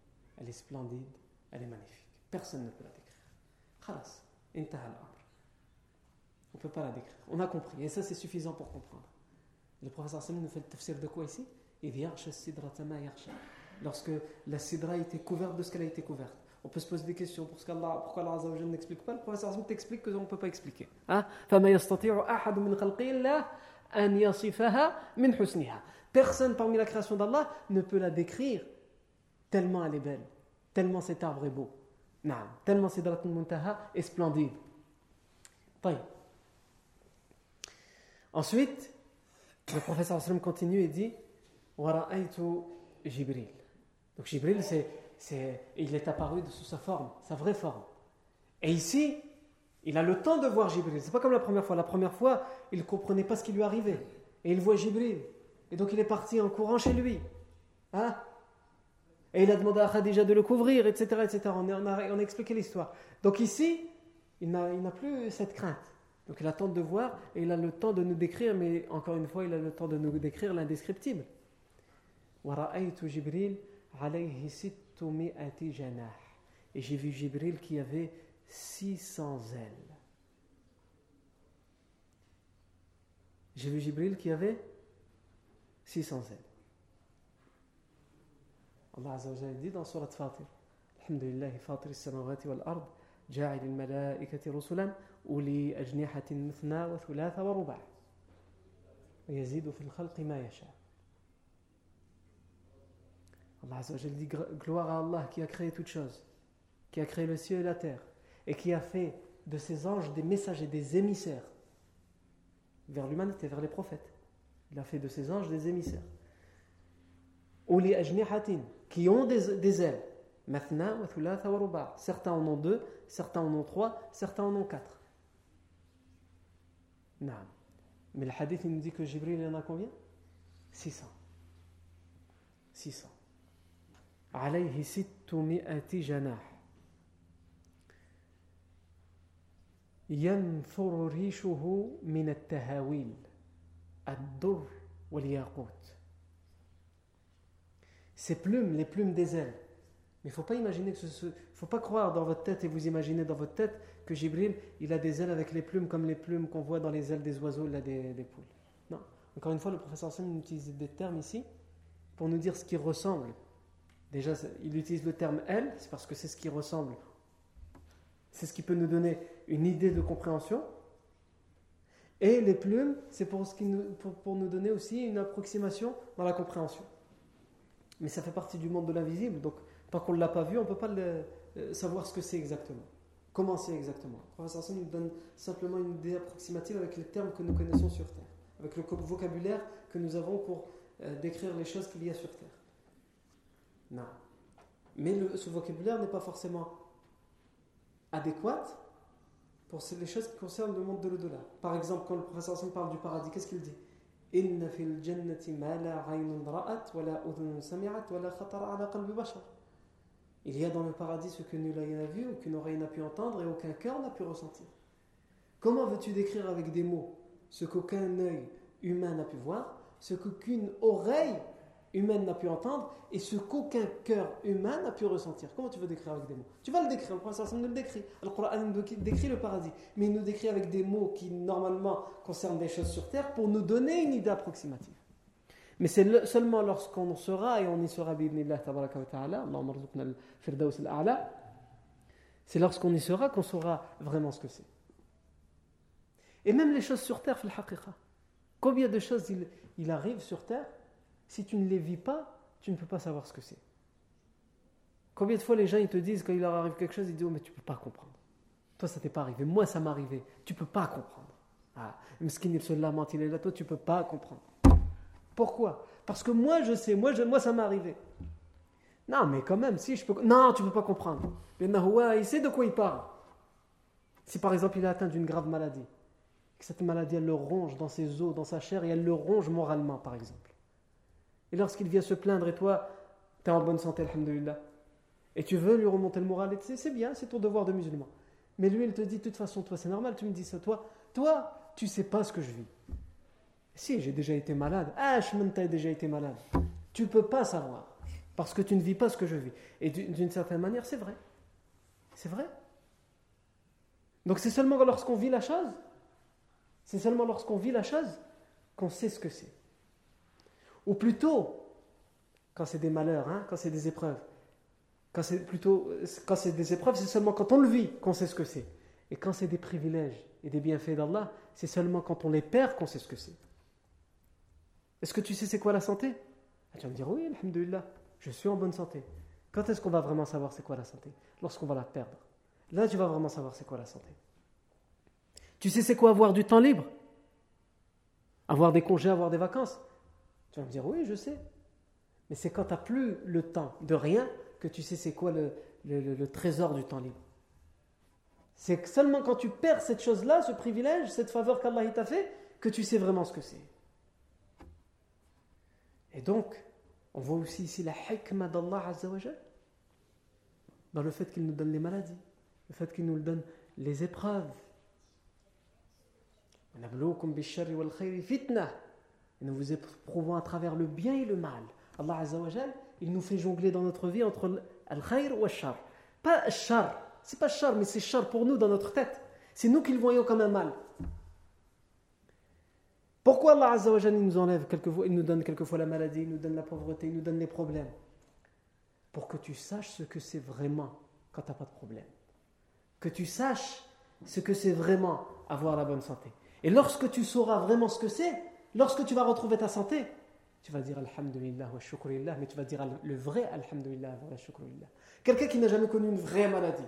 [0.42, 1.18] elle est splendide,
[1.52, 2.08] elle est magnifique.
[2.32, 3.22] Personne ne peut la décrire.
[3.86, 4.24] Khalas,
[4.56, 4.60] On
[6.58, 7.14] ne peut pas la décrire.
[7.30, 7.84] On a compris.
[7.84, 9.08] Et ça, c'est suffisant pour comprendre.
[9.84, 11.46] Le professeur Salim nous fait le tafsir de quoi ici?
[13.84, 14.12] Lorsque
[14.48, 16.36] la sidra a été couverte de ce qu'elle a été couverte.
[16.64, 17.46] On peut se poser des questions.
[17.46, 19.14] Pour ce pourquoi Allah n'explique pas?
[19.14, 20.88] Le professeur Salim t'explique que on ne peut pas expliquer.
[21.08, 21.26] Hein?
[26.14, 28.64] Personne parmi la création d'Allah ne peut la décrire
[29.52, 30.26] tellement elle est belle,
[30.74, 31.70] tellement cet arbre est beau,
[32.66, 34.52] tellement Sidrat al-Muntaha est splendide.
[38.34, 38.94] Ensuite,
[39.74, 41.14] le professeur sallam continue et dit
[43.06, 43.48] Jibril.
[44.18, 44.88] Donc Jibril, c'est,
[45.18, 47.82] c'est, il est apparu sous sa forme, sa vraie forme.
[48.62, 49.18] Et ici,
[49.84, 51.02] il a le temps de voir Jibril.
[51.02, 51.76] C'est pas comme la première fois.
[51.76, 54.06] La première fois, il ne comprenait pas ce qui lui arrivait.
[54.44, 55.20] Et il voit Jibril.
[55.72, 57.20] Et donc il est parti en courant chez lui.
[57.94, 58.16] Hein?
[59.34, 61.22] Et il a demandé à Khadija de le couvrir, etc.
[61.24, 61.42] etc.
[61.56, 62.94] On, a, expliqué l'histoire.
[63.24, 63.88] Donc ici,
[64.42, 65.78] il n'a plus cette crainte.
[66.28, 69.16] Donc il attend de voir et il a le temps de nous décrire, mais encore
[69.16, 71.24] une fois, il a le temps de nous décrire l'indescriptible.
[76.74, 78.12] Et j'ai vu Jibril qui avait
[78.48, 79.96] 600 ailes.
[83.56, 84.58] J'ai vu Jibril qui avait
[85.86, 86.51] 600 ailes.
[88.98, 90.46] Azza wa Jalla dit dans Surat Fatir
[91.02, 92.84] Alhamdulillah, Fatir samawati wal ard
[93.30, 94.94] جاعل الملائكة رسلا
[95.30, 97.80] أولي أجنحة مثنى وثلاث ورباع
[99.30, 100.74] ويزيد في الخلق ما يشاء
[103.64, 104.28] Allah Azza wa Jalla dit
[104.60, 106.22] gloire à Allah qui a créé toutes choses
[106.92, 108.02] qui a créé le ciel et la terre
[108.46, 109.16] et qui a fait
[109.48, 111.44] de ses anges des messagers, des émissaires
[112.90, 114.14] vers l'humanité, vers les prophètes.
[114.72, 116.04] Il a fait de ses anges des émissaires.
[117.70, 118.60] Les ajnihatin,
[118.91, 120.03] qui ont des, ailes.
[120.49, 121.95] Mathna wa thulatha wa ruba.
[121.97, 125.01] Certains en ont deux, certains en ont trois, certains en ont quatre.
[127.21, 127.33] Non.
[128.15, 129.89] Mais le hadith il nous dit que Jibril il en a combien
[130.73, 131.07] 600.
[132.73, 133.09] 600.
[134.35, 136.57] عليه ستمائة جناح
[140.11, 143.15] ينثر ريشه من التهاويل
[144.09, 144.69] الدر
[145.13, 145.93] والياقوت
[148.22, 149.56] ces plumes, les plumes des ailes.
[150.24, 150.94] Mais il faut pas imaginer
[151.56, 153.74] faut pas croire dans votre tête et vous imaginez dans votre tête
[154.06, 156.92] que Jibril, il a des ailes avec les plumes comme les plumes qu'on voit dans
[156.92, 158.44] les ailes des oiseaux, là, des, des poules.
[158.92, 159.00] Non.
[159.36, 161.44] Encore une fois, le professeur Sam utilise des termes ici
[162.16, 163.26] pour nous dire ce qui ressemble.
[164.12, 166.94] Déjà, il utilise le terme aile, c'est parce que c'est ce qui ressemble.
[168.30, 169.18] C'est ce qui peut nous donner
[169.48, 170.62] une idée de compréhension.
[172.20, 176.84] Et les plumes, c'est pour nous donner aussi une approximation dans la compréhension
[178.02, 179.40] mais ça fait partie du monde de l'invisible.
[179.40, 179.54] Donc,
[179.90, 181.24] tant qu'on ne l'a pas vu, on ne peut pas le,
[181.58, 182.84] euh, savoir ce que c'est exactement.
[183.32, 187.32] Comment c'est exactement Le professeur Hassan nous donne simplement une idée approximative avec les termes
[187.32, 188.26] que nous connaissons sur Terre,
[188.60, 190.68] avec le vocabulaire que nous avons pour
[191.04, 192.50] euh, décrire les choses qu'il y a sur Terre.
[193.92, 194.04] Non.
[194.98, 196.68] Mais ce vocabulaire n'est pas forcément
[198.12, 198.66] adéquat
[199.70, 201.40] pour les choses qui concernent le monde de l'au-delà.
[201.62, 203.72] Par exemple, quand le professeur Hassan parle du paradis, qu'est-ce qu'il dit?
[204.34, 204.60] Il
[210.58, 213.42] y a dans le paradis ce que nul n'a vu, aucune oreille n'a pu entendre
[213.42, 214.66] et aucun cœur n'a pu ressentir.
[215.60, 217.18] Comment veux-tu décrire avec des mots
[217.50, 218.48] ce qu'aucun œil
[218.82, 221.36] humain n'a pu voir, ce qu'aucune oreille
[221.94, 225.50] humaine n'a pu entendre et ce qu'aucun cœur humain n'a pu ressentir.
[225.56, 226.46] Comment tu veux décrire avec des mots?
[226.64, 228.04] Tu vas le décrire, le prophète nous le décrit.
[228.24, 232.06] Le Coran nous décrit le paradis, mais il nous décrit avec des mots qui normalement
[232.24, 234.94] concernent des choses sur terre pour nous donner une idée approximative.
[235.80, 238.16] Mais c'est seulement lorsqu'on sera, et on y sera,
[242.46, 244.66] c'est lorsqu'on y sera qu'on saura vraiment ce que c'est.
[246.46, 247.38] Et même les choses sur terre,
[248.60, 249.34] combien de choses
[249.78, 250.66] il arrive sur terre
[251.32, 253.58] si tu ne les vis pas, tu ne peux pas savoir ce que c'est.
[255.16, 257.16] Combien de fois les gens ils te disent quand il leur arrive quelque chose, ils
[257.16, 258.12] disent oh mais tu peux pas comprendre.
[258.78, 260.22] Toi ça t'est pas arrivé, moi ça m'est arrivé.
[260.44, 261.34] Tu peux pas comprendre.
[261.78, 264.42] Ah, Mskin il se lamente, il est là, toi tu peux pas comprendre.
[265.34, 265.88] Pourquoi?
[266.06, 267.96] Parce que moi je sais, moi, je, moi ça m'est arrivé.
[269.08, 270.22] Non mais quand même, si je peux.
[270.22, 271.32] Non, tu peux pas comprendre.
[271.62, 273.04] Il sait de quoi il parle.
[274.26, 275.86] Si par exemple il est atteint d'une grave maladie,
[276.60, 279.14] que cette maladie elle le ronge dans ses os, dans sa chair et elle le
[279.14, 280.51] ronge moralement par exemple.
[281.52, 282.90] Et lorsqu'il vient se plaindre et toi,
[283.44, 284.60] tu es en bonne santé, alhamdulillah,
[285.36, 288.08] et tu veux lui remonter le moral, c'est bien, c'est ton devoir de musulman.
[288.60, 290.60] Mais lui, il te dit, de toute façon, toi, c'est normal, tu me dis ça,
[290.60, 292.68] toi, toi, tu sais pas ce que je vis.
[293.74, 294.92] Si, j'ai déjà été malade.
[294.98, 295.38] Ah, je
[295.68, 296.36] déjà été malade.
[296.94, 297.88] Tu peux pas savoir,
[298.36, 299.52] parce que tu ne vis pas ce que je vis.
[299.80, 301.16] Et d'une certaine manière, c'est vrai.
[302.14, 302.48] C'est vrai.
[304.26, 305.68] Donc c'est seulement lorsqu'on vit la chose,
[306.86, 308.20] c'est seulement lorsqu'on vit la chose
[308.76, 309.52] qu'on sait ce que c'est.
[310.86, 311.66] Ou plutôt,
[312.54, 314.20] quand c'est des malheurs, hein, quand c'est des épreuves.
[315.14, 315.92] Quand c'est plutôt,
[316.26, 318.66] quand c'est des épreuves, c'est seulement quand on le vit qu'on sait ce que c'est.
[319.10, 322.76] Et quand c'est des privilèges et des bienfaits d'Allah, c'est seulement quand on les perd
[322.76, 323.36] qu'on sait ce que c'est.
[325.02, 326.16] Est-ce que tu sais c'est quoi la santé?
[326.74, 327.86] Ah, Tu vas me dire oui, alhamdulillah,
[328.20, 329.04] je suis en bonne santé.
[329.52, 331.12] Quand est-ce qu'on va vraiment savoir c'est quoi la santé?
[331.42, 332.18] Lorsqu'on va la perdre.
[332.72, 334.12] Là, tu vas vraiment savoir c'est quoi la santé.
[335.60, 336.86] Tu sais c'est quoi avoir du temps libre?
[338.48, 339.78] Avoir des congés, avoir des vacances?
[340.52, 341.38] Tu vas me dire, oui, je sais.
[342.30, 344.30] Mais c'est quand tu n'as plus le temps de rien
[344.60, 345.54] que tu sais c'est quoi le,
[345.86, 347.20] le, trésor du temps libre.
[348.56, 352.70] C'est seulement quand tu perds cette chose-là, ce privilège, cette faveur qu'Allah t'a fait, que
[352.70, 353.60] tu sais vraiment ce que c'est.
[356.14, 356.56] Et donc,
[357.14, 359.38] on voit aussi ici la hikmah d'Allah Azzawajal
[360.94, 362.18] dans le fait qu'il nous donne les maladies,
[362.70, 363.42] le fait qu'il nous donne
[363.78, 364.50] les épreuves.
[369.42, 371.64] Et nous vous éprouvons à travers le bien et le mal.
[371.98, 375.78] Allah Azzawajal, il nous fait jongler dans notre vie entre al-khayr ou al-shar.
[376.22, 379.22] Pas al-shar, c'est pas shar, mais c'est shar pour nous dans notre tête.
[379.54, 380.72] C'est nous qui le voyons comme un mal.
[383.24, 386.56] Pourquoi Allah Azzawajal nous enlève quelquefois, il nous donne quelquefois la maladie, il nous donne
[386.56, 387.90] la pauvreté, il nous donne les problèmes?
[389.12, 391.00] Pour que tu saches ce que c'est vraiment
[391.32, 392.06] quand tu n'as pas de problème.
[393.00, 393.84] Que tu saches
[394.26, 396.32] ce que c'est vraiment avoir la bonne santé.
[396.64, 398.34] Et lorsque tu sauras vraiment ce que c'est,
[398.76, 400.06] Lorsque tu vas retrouver ta santé,
[400.64, 404.88] tu vas dire Alhamdulillah wa shukrillah, mais tu vas dire le vrai Alhamdulillah wa shukrillah.
[405.24, 406.84] Quelqu'un qui n'a jamais connu une vraie maladie,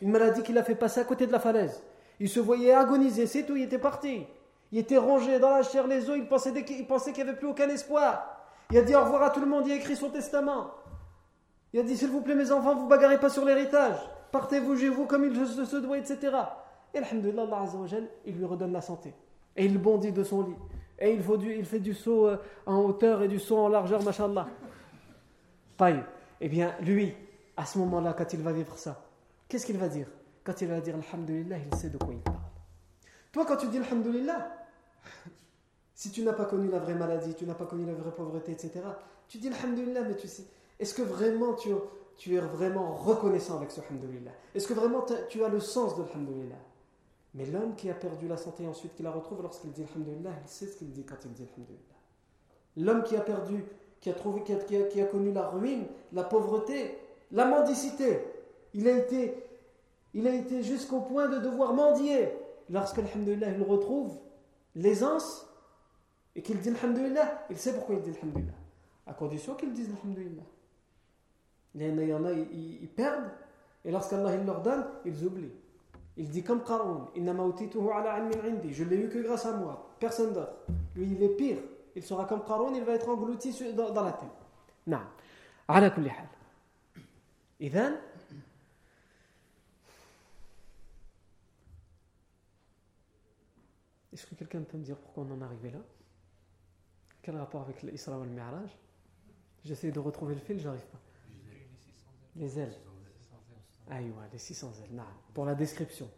[0.00, 1.82] une maladie qui l'a fait passer à côté de la falaise.
[2.20, 4.26] Il se voyait agoniser, c'est tout, il était parti.
[4.72, 7.68] Il était rongé dans la chair, les os, il pensait qu'il n'y avait plus aucun
[7.68, 8.36] espoir.
[8.70, 10.70] Il a dit au revoir à tout le monde, il a écrit son testament.
[11.72, 13.96] Il a dit, s'il vous plaît, mes enfants, vous bagarrez pas sur l'héritage.
[14.32, 16.18] Partez, vous vous comme il se, doit, etc.
[16.94, 17.64] Et alhamdulillah, Allah
[18.24, 19.14] il lui redonne la santé.
[19.56, 20.56] Et il bondit de son lit.
[21.00, 22.36] Et il, fait du saut euh,
[22.66, 24.46] en hauteur et du saut en largeur, mashallah.
[25.76, 26.04] Paille.
[26.42, 27.14] Eh bien, lui,
[27.56, 29.02] à ce moment-là, quand il va vivre ça,
[29.48, 30.08] qu'est-ce qu'il va dire?
[30.44, 32.36] Quand il va dire Alhamdulillah, il sait de quoi il parle.
[33.32, 34.50] Toi, quand tu dis Alhamdulillah,
[35.94, 38.52] si tu n'as pas connu la vraie maladie, tu n'as pas connu la vraie pauvreté,
[38.52, 38.80] etc.,
[39.28, 40.44] tu dis Alhamdulillah, mais tu sais,
[40.78, 41.70] est-ce que vraiment tu,
[42.16, 44.32] tu, es vraiment reconnaissant avec ce Alhamdulillah?
[44.54, 46.56] Est-ce que vraiment tu as le sens de Alhamdulillah?
[47.34, 50.48] Mais l'homme qui a perdu la santé ensuite, qui la retrouve lorsqu'il dit Alhamdulillah, il
[50.48, 51.80] sait ce qu'il dit quand il dit Alhamdulillah.
[52.76, 53.64] L'homme qui a perdu,
[54.00, 56.98] qui a, trouvé, qui a, qui a connu la ruine, la pauvreté,
[57.30, 58.24] la mendicité,
[58.74, 59.44] il a été,
[60.14, 62.30] il a été jusqu'au point de devoir mendier.
[62.68, 64.16] Lorsque, Alhamdulillah, il retrouve
[64.74, 65.46] l'aisance
[66.34, 68.54] et qu'il dit Alhamdulillah, il sait pourquoi il dit Alhamdulillah.
[69.06, 70.42] À condition qu'il dise Alhamdulillah.
[71.74, 73.30] Il y en a, ils, perdent,
[73.84, 75.52] et lorsqu'Allah il leur donne, ils oublient.
[76.17, 80.55] Il dit comme Qarun, je l'ai eu que grâce à moi, personne d'autre.
[80.95, 81.57] Lui, il est pire.
[81.95, 84.29] Il sera comme Qarun, il va être englouti dans, dans la terre.
[84.87, 84.99] Non.
[85.69, 86.27] على كل حال.
[87.61, 87.97] إذن
[94.13, 95.79] Est-ce que quelqu'un peut me dire pourquoi on en est arrivé là
[97.21, 98.69] Quel rapport avec l'Isra ou le Mi'raj
[99.65, 100.99] J'essaie de retrouver le fil, j'arrive pas.
[102.37, 102.77] Les ailes.
[103.90, 104.00] Ah,
[104.32, 105.02] les 600 ailes.
[105.34, 106.08] Pour la description.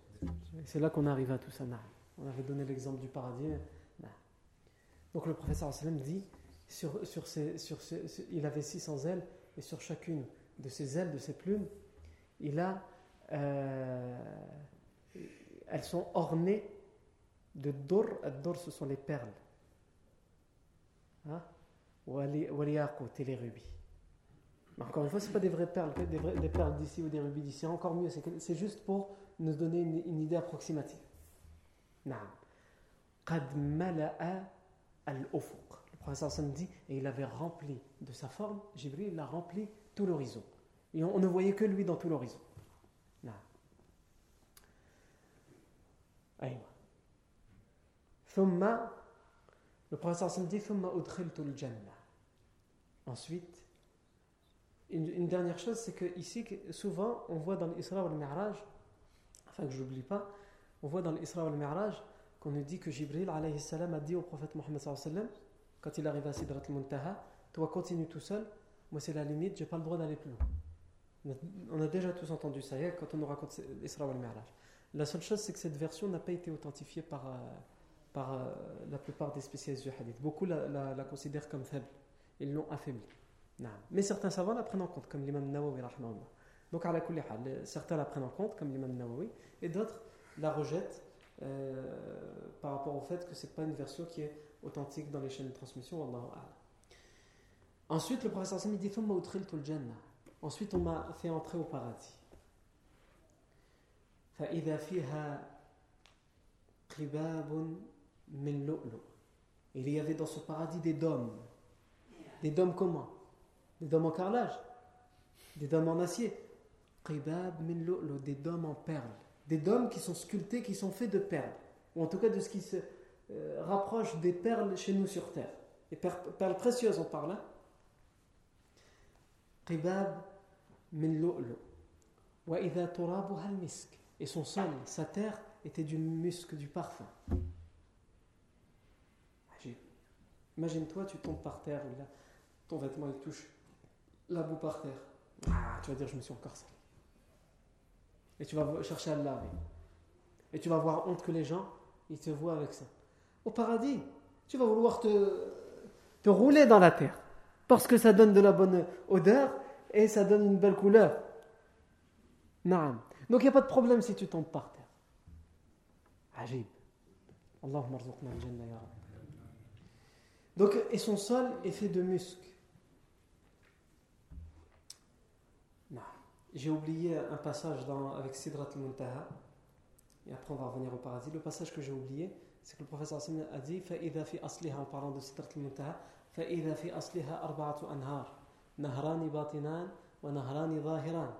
[0.67, 1.65] C'est là qu'on arrive à tout ça.
[2.19, 3.53] On avait donné l'exemple du paradis.
[5.15, 6.25] Donc le professeur dit
[6.69, 7.79] sur, sur, sur
[8.31, 9.27] il avait 600 ailes
[9.59, 10.25] et sur chacune
[10.59, 11.67] de ses ailes, de ses plumes,
[12.41, 12.83] il a,
[13.33, 14.19] euh,
[15.69, 16.65] elles sont ornées
[17.55, 18.07] de dor.
[18.43, 19.33] Dor, ce sont les perles.
[21.29, 21.43] Hein?
[22.07, 22.49] Les
[23.25, 23.63] les rubis.
[24.81, 25.93] Encore une fois, ce pas des vraies perles,
[26.41, 27.67] des, perles d'ici ou des rubis d'ici.
[27.67, 30.99] Encore mieux, c'est juste pour nous donner une, idée approximative.
[33.27, 33.43] قد
[35.07, 39.69] Le professeur Sam dit, et il avait rempli de sa forme, Jibril, il a rempli
[39.95, 40.43] tout l'horizon.
[40.95, 42.41] Et on, ne voyait que lui dans tout l'horizon.
[49.91, 50.61] le professeur Sam dit,
[53.07, 53.62] Ensuite,
[54.93, 58.57] une, dernière chose, c'est que ici, souvent, on voit dans l'Isra ou le Mi'raj,
[59.49, 60.29] enfin que je n'oublie pas,
[60.83, 61.95] on voit dans l'Isra ou le Mi'raj
[62.41, 65.29] qu'on nous dit que Jibril alayhi salam a dit au prophète Mohammed sallam,
[65.81, 68.47] quand il arrive à Sidrat al-Muntaha, toi continue tout seul,
[68.91, 71.37] moi c'est la limite, j'ai pas le droit d'aller plus loin.
[71.71, 74.45] On a déjà tous entendu ça hier quand on nous raconte l'Isra ou le Mi'raj.
[74.95, 77.31] La seule chose, c'est que cette version n'a pas été authentifiée par, euh,
[78.13, 78.53] par euh,
[78.91, 80.21] la plupart des spécialistes du hadith.
[80.21, 81.87] Beaucoup la, la, la considèrent comme faible.
[82.41, 83.01] Ils l'ont affaiblie.
[83.91, 85.81] Mais certains savants la prennent en compte, comme l'imam Nawawi.
[86.73, 87.03] Donc, à la
[87.65, 89.29] certains la prennent en compte, comme l'imam Nawawi,
[89.61, 90.01] et d'autres
[90.39, 91.05] la rejettent
[91.43, 91.83] euh,
[92.61, 95.29] par rapport au fait que ce n'est pas une version qui est authentique dans les
[95.31, 96.09] chaînes de transmission.
[97.89, 98.91] Ensuite, le professeur Sami dit
[100.41, 102.15] Ensuite, on m'a fait entrer au paradis.
[109.75, 111.31] Il y avait dans ce paradis des dômes.
[112.43, 113.09] Des dômes comment?
[113.83, 114.57] Des dômes en carrelage,
[115.57, 116.33] des dômes en acier,
[117.09, 119.03] des dômes en perles,
[119.49, 121.51] des dômes qui sont sculptés, qui sont faits de perles,
[121.97, 122.77] ou en tout cas de ce qui se
[123.33, 125.51] euh, rapproche des perles chez nous sur terre.
[125.91, 127.33] Les perles, précieuses, on parle.
[127.33, 127.41] Hein?
[134.21, 137.07] Et son sol, sa terre, était du musc, du parfum.
[140.59, 141.83] Imagine-toi, tu tombes par terre,
[142.69, 143.49] ton vêtement il touche
[144.33, 144.91] la boue par terre.
[145.49, 146.71] Ah, tu vas dire, je me suis encore sali.
[148.41, 149.47] Et tu vas chercher à le laver.
[150.53, 151.67] Et tu vas avoir honte que les gens,
[152.11, 152.85] ils te voient avec ça.
[153.45, 154.01] Au paradis,
[154.49, 157.19] tu vas vouloir te, rouler dans la terre.
[157.69, 159.53] Parce que ça donne de la bonne odeur
[159.93, 161.17] et ça donne une belle couleur.
[162.65, 162.97] Non.
[163.31, 164.83] Donc il n'y a pas de problème si tu tombes par terre.
[166.37, 166.67] Ajib.
[167.63, 167.99] Allahumma
[170.57, 172.52] Donc, et son sol est fait de muscles.
[176.54, 179.28] J'ai oublié un passage dans, avec Sidrat al-Muntaha,
[180.28, 181.30] et après on va revenir au paradis.
[181.32, 182.34] Le passage que j'ai oublié,
[182.64, 183.20] c'est que le professeur
[183.54, 185.96] a dit فَإِذَا فِي أَصْلِهَا en parlant de Sidrat al-Muntaha
[186.32, 188.26] فَإِذَا فِي أَصْلِهَا أَرْبَعَةُ أَنْهَارٍ
[188.78, 189.88] نهران باطنان
[190.24, 191.34] ونهران ظاهران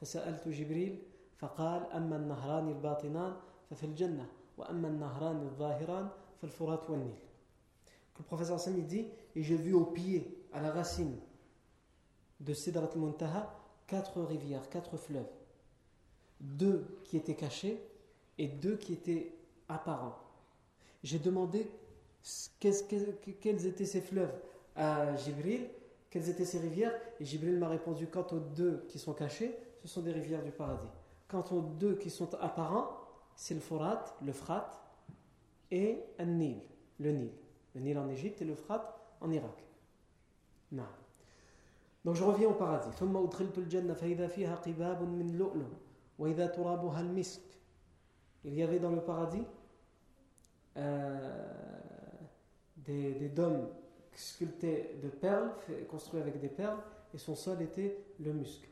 [0.00, 1.02] فسألت جبريل
[1.38, 3.36] فقال أما النهران الباطنان
[3.70, 4.26] ففي الجنة
[4.58, 6.08] وأما النهران الظاهران
[6.40, 7.18] فالفرات والنيل
[8.16, 11.18] Le professeur Sami dit, et j'ai vu au pied, à la racine
[12.38, 13.52] de Sidrat al-Muntaha,
[13.89, 15.29] quatre rivières, quatre fleuves.
[16.39, 17.81] Deux qui étaient cachés
[18.37, 19.33] et deux qui étaient
[19.67, 20.17] apparents.
[21.03, 21.69] J'ai demandé
[22.59, 24.33] quels étaient ces fleuves
[24.75, 25.67] à Jibril,
[26.09, 29.87] quelles étaient ces rivières, et Jibril m'a répondu quant aux deux qui sont cachés, ce
[29.87, 30.89] sont des rivières du paradis.
[31.27, 32.89] Quant aux deux qui sont apparents,
[33.35, 34.69] c'est le Forat, le Frat,
[35.71, 36.59] et un Nil,
[36.99, 37.31] le Nil.
[37.75, 39.63] Le Nil en Égypte et le Frat en Irak.
[40.71, 40.83] Non.
[42.09, 42.89] Donc je reviens au paradis.
[48.43, 49.43] Il y avait dans le paradis
[50.77, 51.45] euh,
[52.77, 53.67] des, des, dômes
[54.15, 55.51] sculptés de perles,
[55.87, 56.79] construits avec des perles,
[57.13, 58.67] et son sol était le musc.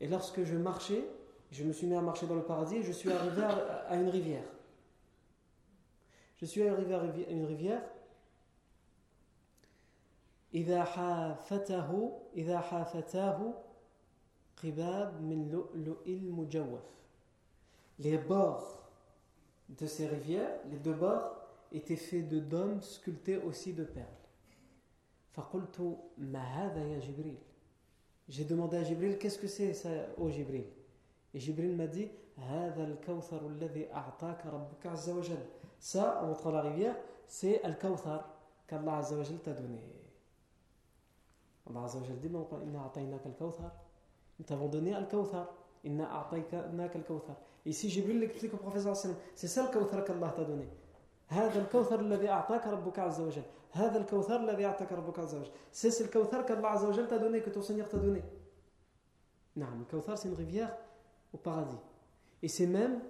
[0.00, 1.04] Et lorsque je marchais
[1.51, 4.09] je me suis mis à marcher dans le paradis et je suis arrivé à, une
[4.09, 4.43] rivière
[6.37, 7.81] je suis arrivé à une rivière
[10.55, 13.53] إذا حافته إذا حافتاه
[14.63, 16.95] قباب من لؤلؤ المجوف
[17.99, 18.83] les bords
[19.69, 21.35] de ces rivières, les deux bords,
[21.71, 24.05] étaient faits de dômes sculptés aussi de perles.
[28.27, 30.65] J'ai demandé à Jibril, qu'est-ce que c'est ça, ô oh Jibril
[31.34, 35.44] جبريل ما هذا الكوثر الذي اعطاك ربك عز وجل
[35.80, 36.94] سا اون
[37.28, 38.24] سي الكوثر
[38.68, 39.80] كالله عز وجل تدوني
[41.66, 43.70] الله عز وجل ديما يقول انا اعطيناك الكوثر
[44.40, 45.46] انت فوندوني الكوثر
[45.86, 47.34] انا اعطيناك الكوثر
[47.66, 50.68] ايسي جبريل اللي قلت لك البروفيسور صلى الله عليه وسلم سي سا الكوثر كالله تدوني
[51.28, 56.04] هذا الكوثر الذي اعطاك ربك عز وجل هذا الكوثر الذي اعطاك ربك عز وجل سي
[56.04, 58.22] الكوثر كالله عز وجل تدوني كتو سينيور تدوني
[59.56, 60.68] نعم الكوثر سي ريفيير
[61.32, 61.78] au paradis
[62.42, 63.00] et c'est même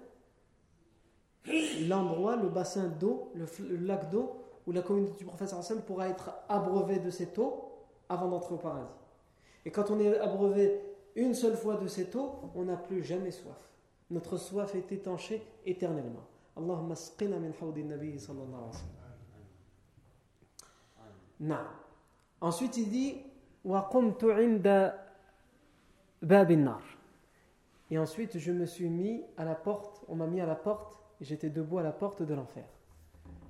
[1.87, 3.45] l'endroit le bassin d'eau le,
[3.77, 4.35] lac d'eau
[4.67, 5.53] où la communauté du prophète
[5.85, 7.69] pourra être abreuvée de cette eau
[8.09, 8.93] avant d'entrer au paradis
[9.65, 10.81] et quand on est abreuvé
[11.15, 13.71] une seule fois de cette eau on n'a plus jamais soif
[14.11, 16.27] notre soif est étanchée éternellement.
[16.57, 18.75] Allahumma sqina min hawdi nabi sallallahu alayhi
[21.39, 21.65] wa sallam.
[22.41, 23.17] Ensuite, il dit.
[27.91, 30.97] Et ensuite, je me suis mis à la porte, on m'a mis à la porte,
[31.19, 32.63] et j'étais debout à la porte de l'enfer.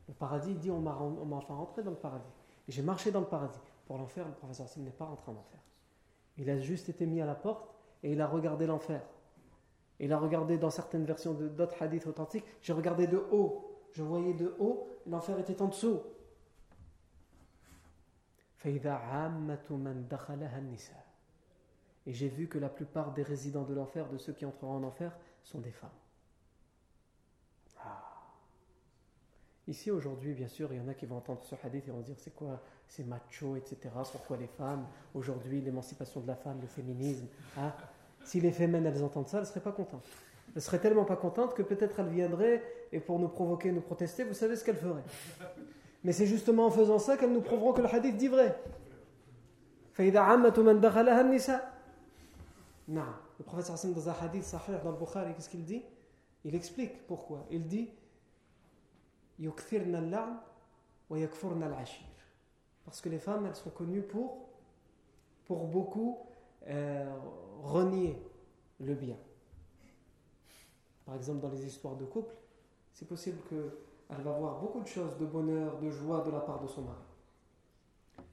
[0.07, 2.33] Le paradis, dit On m'a enfin rentré dans le paradis.
[2.67, 3.59] Et j'ai marché dans le paradis.
[3.85, 5.59] Pour l'enfer, le professeur Sim n'est pas rentré en enfer.
[6.37, 7.73] Il a juste été mis à la porte
[8.03, 9.01] et il a regardé l'enfer.
[9.99, 14.33] Il a regardé dans certaines versions d'autres hadiths authentiques, j'ai regardé de haut, je voyais
[14.33, 15.99] de haut, l'enfer était en dessous.
[22.07, 24.83] Et j'ai vu que la plupart des résidents de l'enfer, de ceux qui entreront en
[24.83, 25.11] enfer,
[25.43, 25.89] sont des femmes.
[27.83, 28.03] Ah.
[29.67, 32.01] Ici aujourd'hui, bien sûr, il y en a qui vont entendre ce hadith et vont
[32.01, 33.77] dire c'est quoi, c'est macho, etc.
[34.11, 34.87] Pourquoi les femmes?
[35.13, 37.27] Aujourd'hui, l'émancipation de la femme, le féminisme.
[37.57, 37.71] Hein?
[38.23, 40.05] Si les femmes, elles entendent ça, elles ne seraient pas contentes.
[40.55, 44.23] Elles seraient tellement pas contentes que peut-être elles viendraient et pour nous provoquer, nous protester,
[44.23, 45.03] vous savez ce qu'elles feraient.
[46.03, 48.57] Mais c'est justement en faisant ça qu'elles nous prouveront que le hadith dit vrai.
[52.91, 53.05] Non.
[53.39, 55.81] Le prophète Hassan dans un hadith sahih dans le Bukhari, qu'est-ce qu'il dit?
[56.43, 57.45] Il explique pourquoi.
[57.49, 57.89] Il dit
[62.83, 64.49] Parce que les femmes, elles sont connues pour,
[65.45, 66.19] pour beaucoup
[66.67, 67.09] euh,
[67.63, 68.21] renier
[68.81, 69.17] le bien.
[71.05, 72.35] Par exemple, dans les histoires de couple,
[72.91, 76.59] c'est possible qu'elle va voir beaucoup de choses de bonheur, de joie de la part
[76.59, 76.97] de son mari.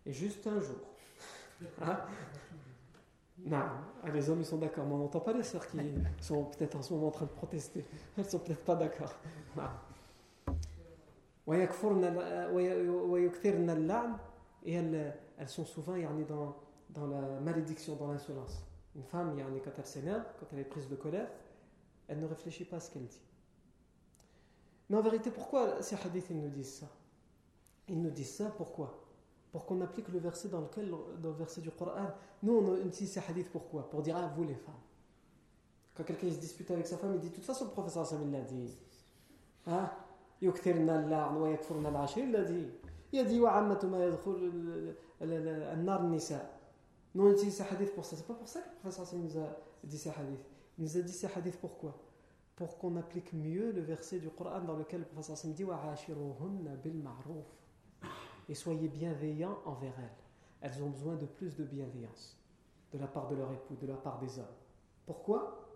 [0.04, 0.80] Et juste un jour.
[1.80, 1.98] Hein?
[3.44, 3.62] Non,
[4.02, 5.78] ah, les hommes ils sont d'accord, mais on n'entend pas les sœurs qui
[6.20, 7.84] sont peut-être en ce moment en train de protester.
[8.16, 9.14] Elles sont peut-être pas d'accord.
[14.64, 15.94] Et elles, elles sont souvent
[16.28, 16.56] dans,
[16.90, 18.62] dans la malédiction, dans l'insolence.
[18.96, 21.28] Une femme, quand elle s'énerve, quand elle est prise de colère,
[22.08, 23.20] elle ne réfléchit pas à ce qu'elle dit.
[24.90, 26.88] Mais en vérité, pourquoi ces hadiths nous disent ça?
[27.88, 29.07] Ils nous disent ça pourquoi?
[29.52, 32.10] Pour qu'on applique le verset dans lequel, dans le verset du Coran,
[32.42, 33.88] nous on utilise ces hadiths pourquoi?
[33.88, 34.74] Pour dire à ah, vous les femmes.
[35.94, 38.30] Quand quelqu'un se dispute avec sa femme, il dit de toute façon le professeur Sam
[38.30, 38.76] l'a dit.
[39.66, 39.90] Hein?
[40.40, 40.48] Il
[43.18, 43.40] a dit
[47.14, 48.16] nous on utilise ces hadiths pour ça.
[48.16, 50.46] C'est pas pour ça que le professeur nous a dit ces hadiths.
[50.78, 51.98] Il nous a dit ces hadiths pourquoi
[52.54, 55.64] Pour qu'on applique mieux le verset du Coran dans lequel le professeur dit
[58.48, 60.16] Et soyez bienveillants envers elles.
[60.60, 62.38] Elles ont besoin de plus de bienveillance
[62.92, 64.46] de la part de leur époux, de la part des hommes.
[65.06, 65.68] Pourquoi?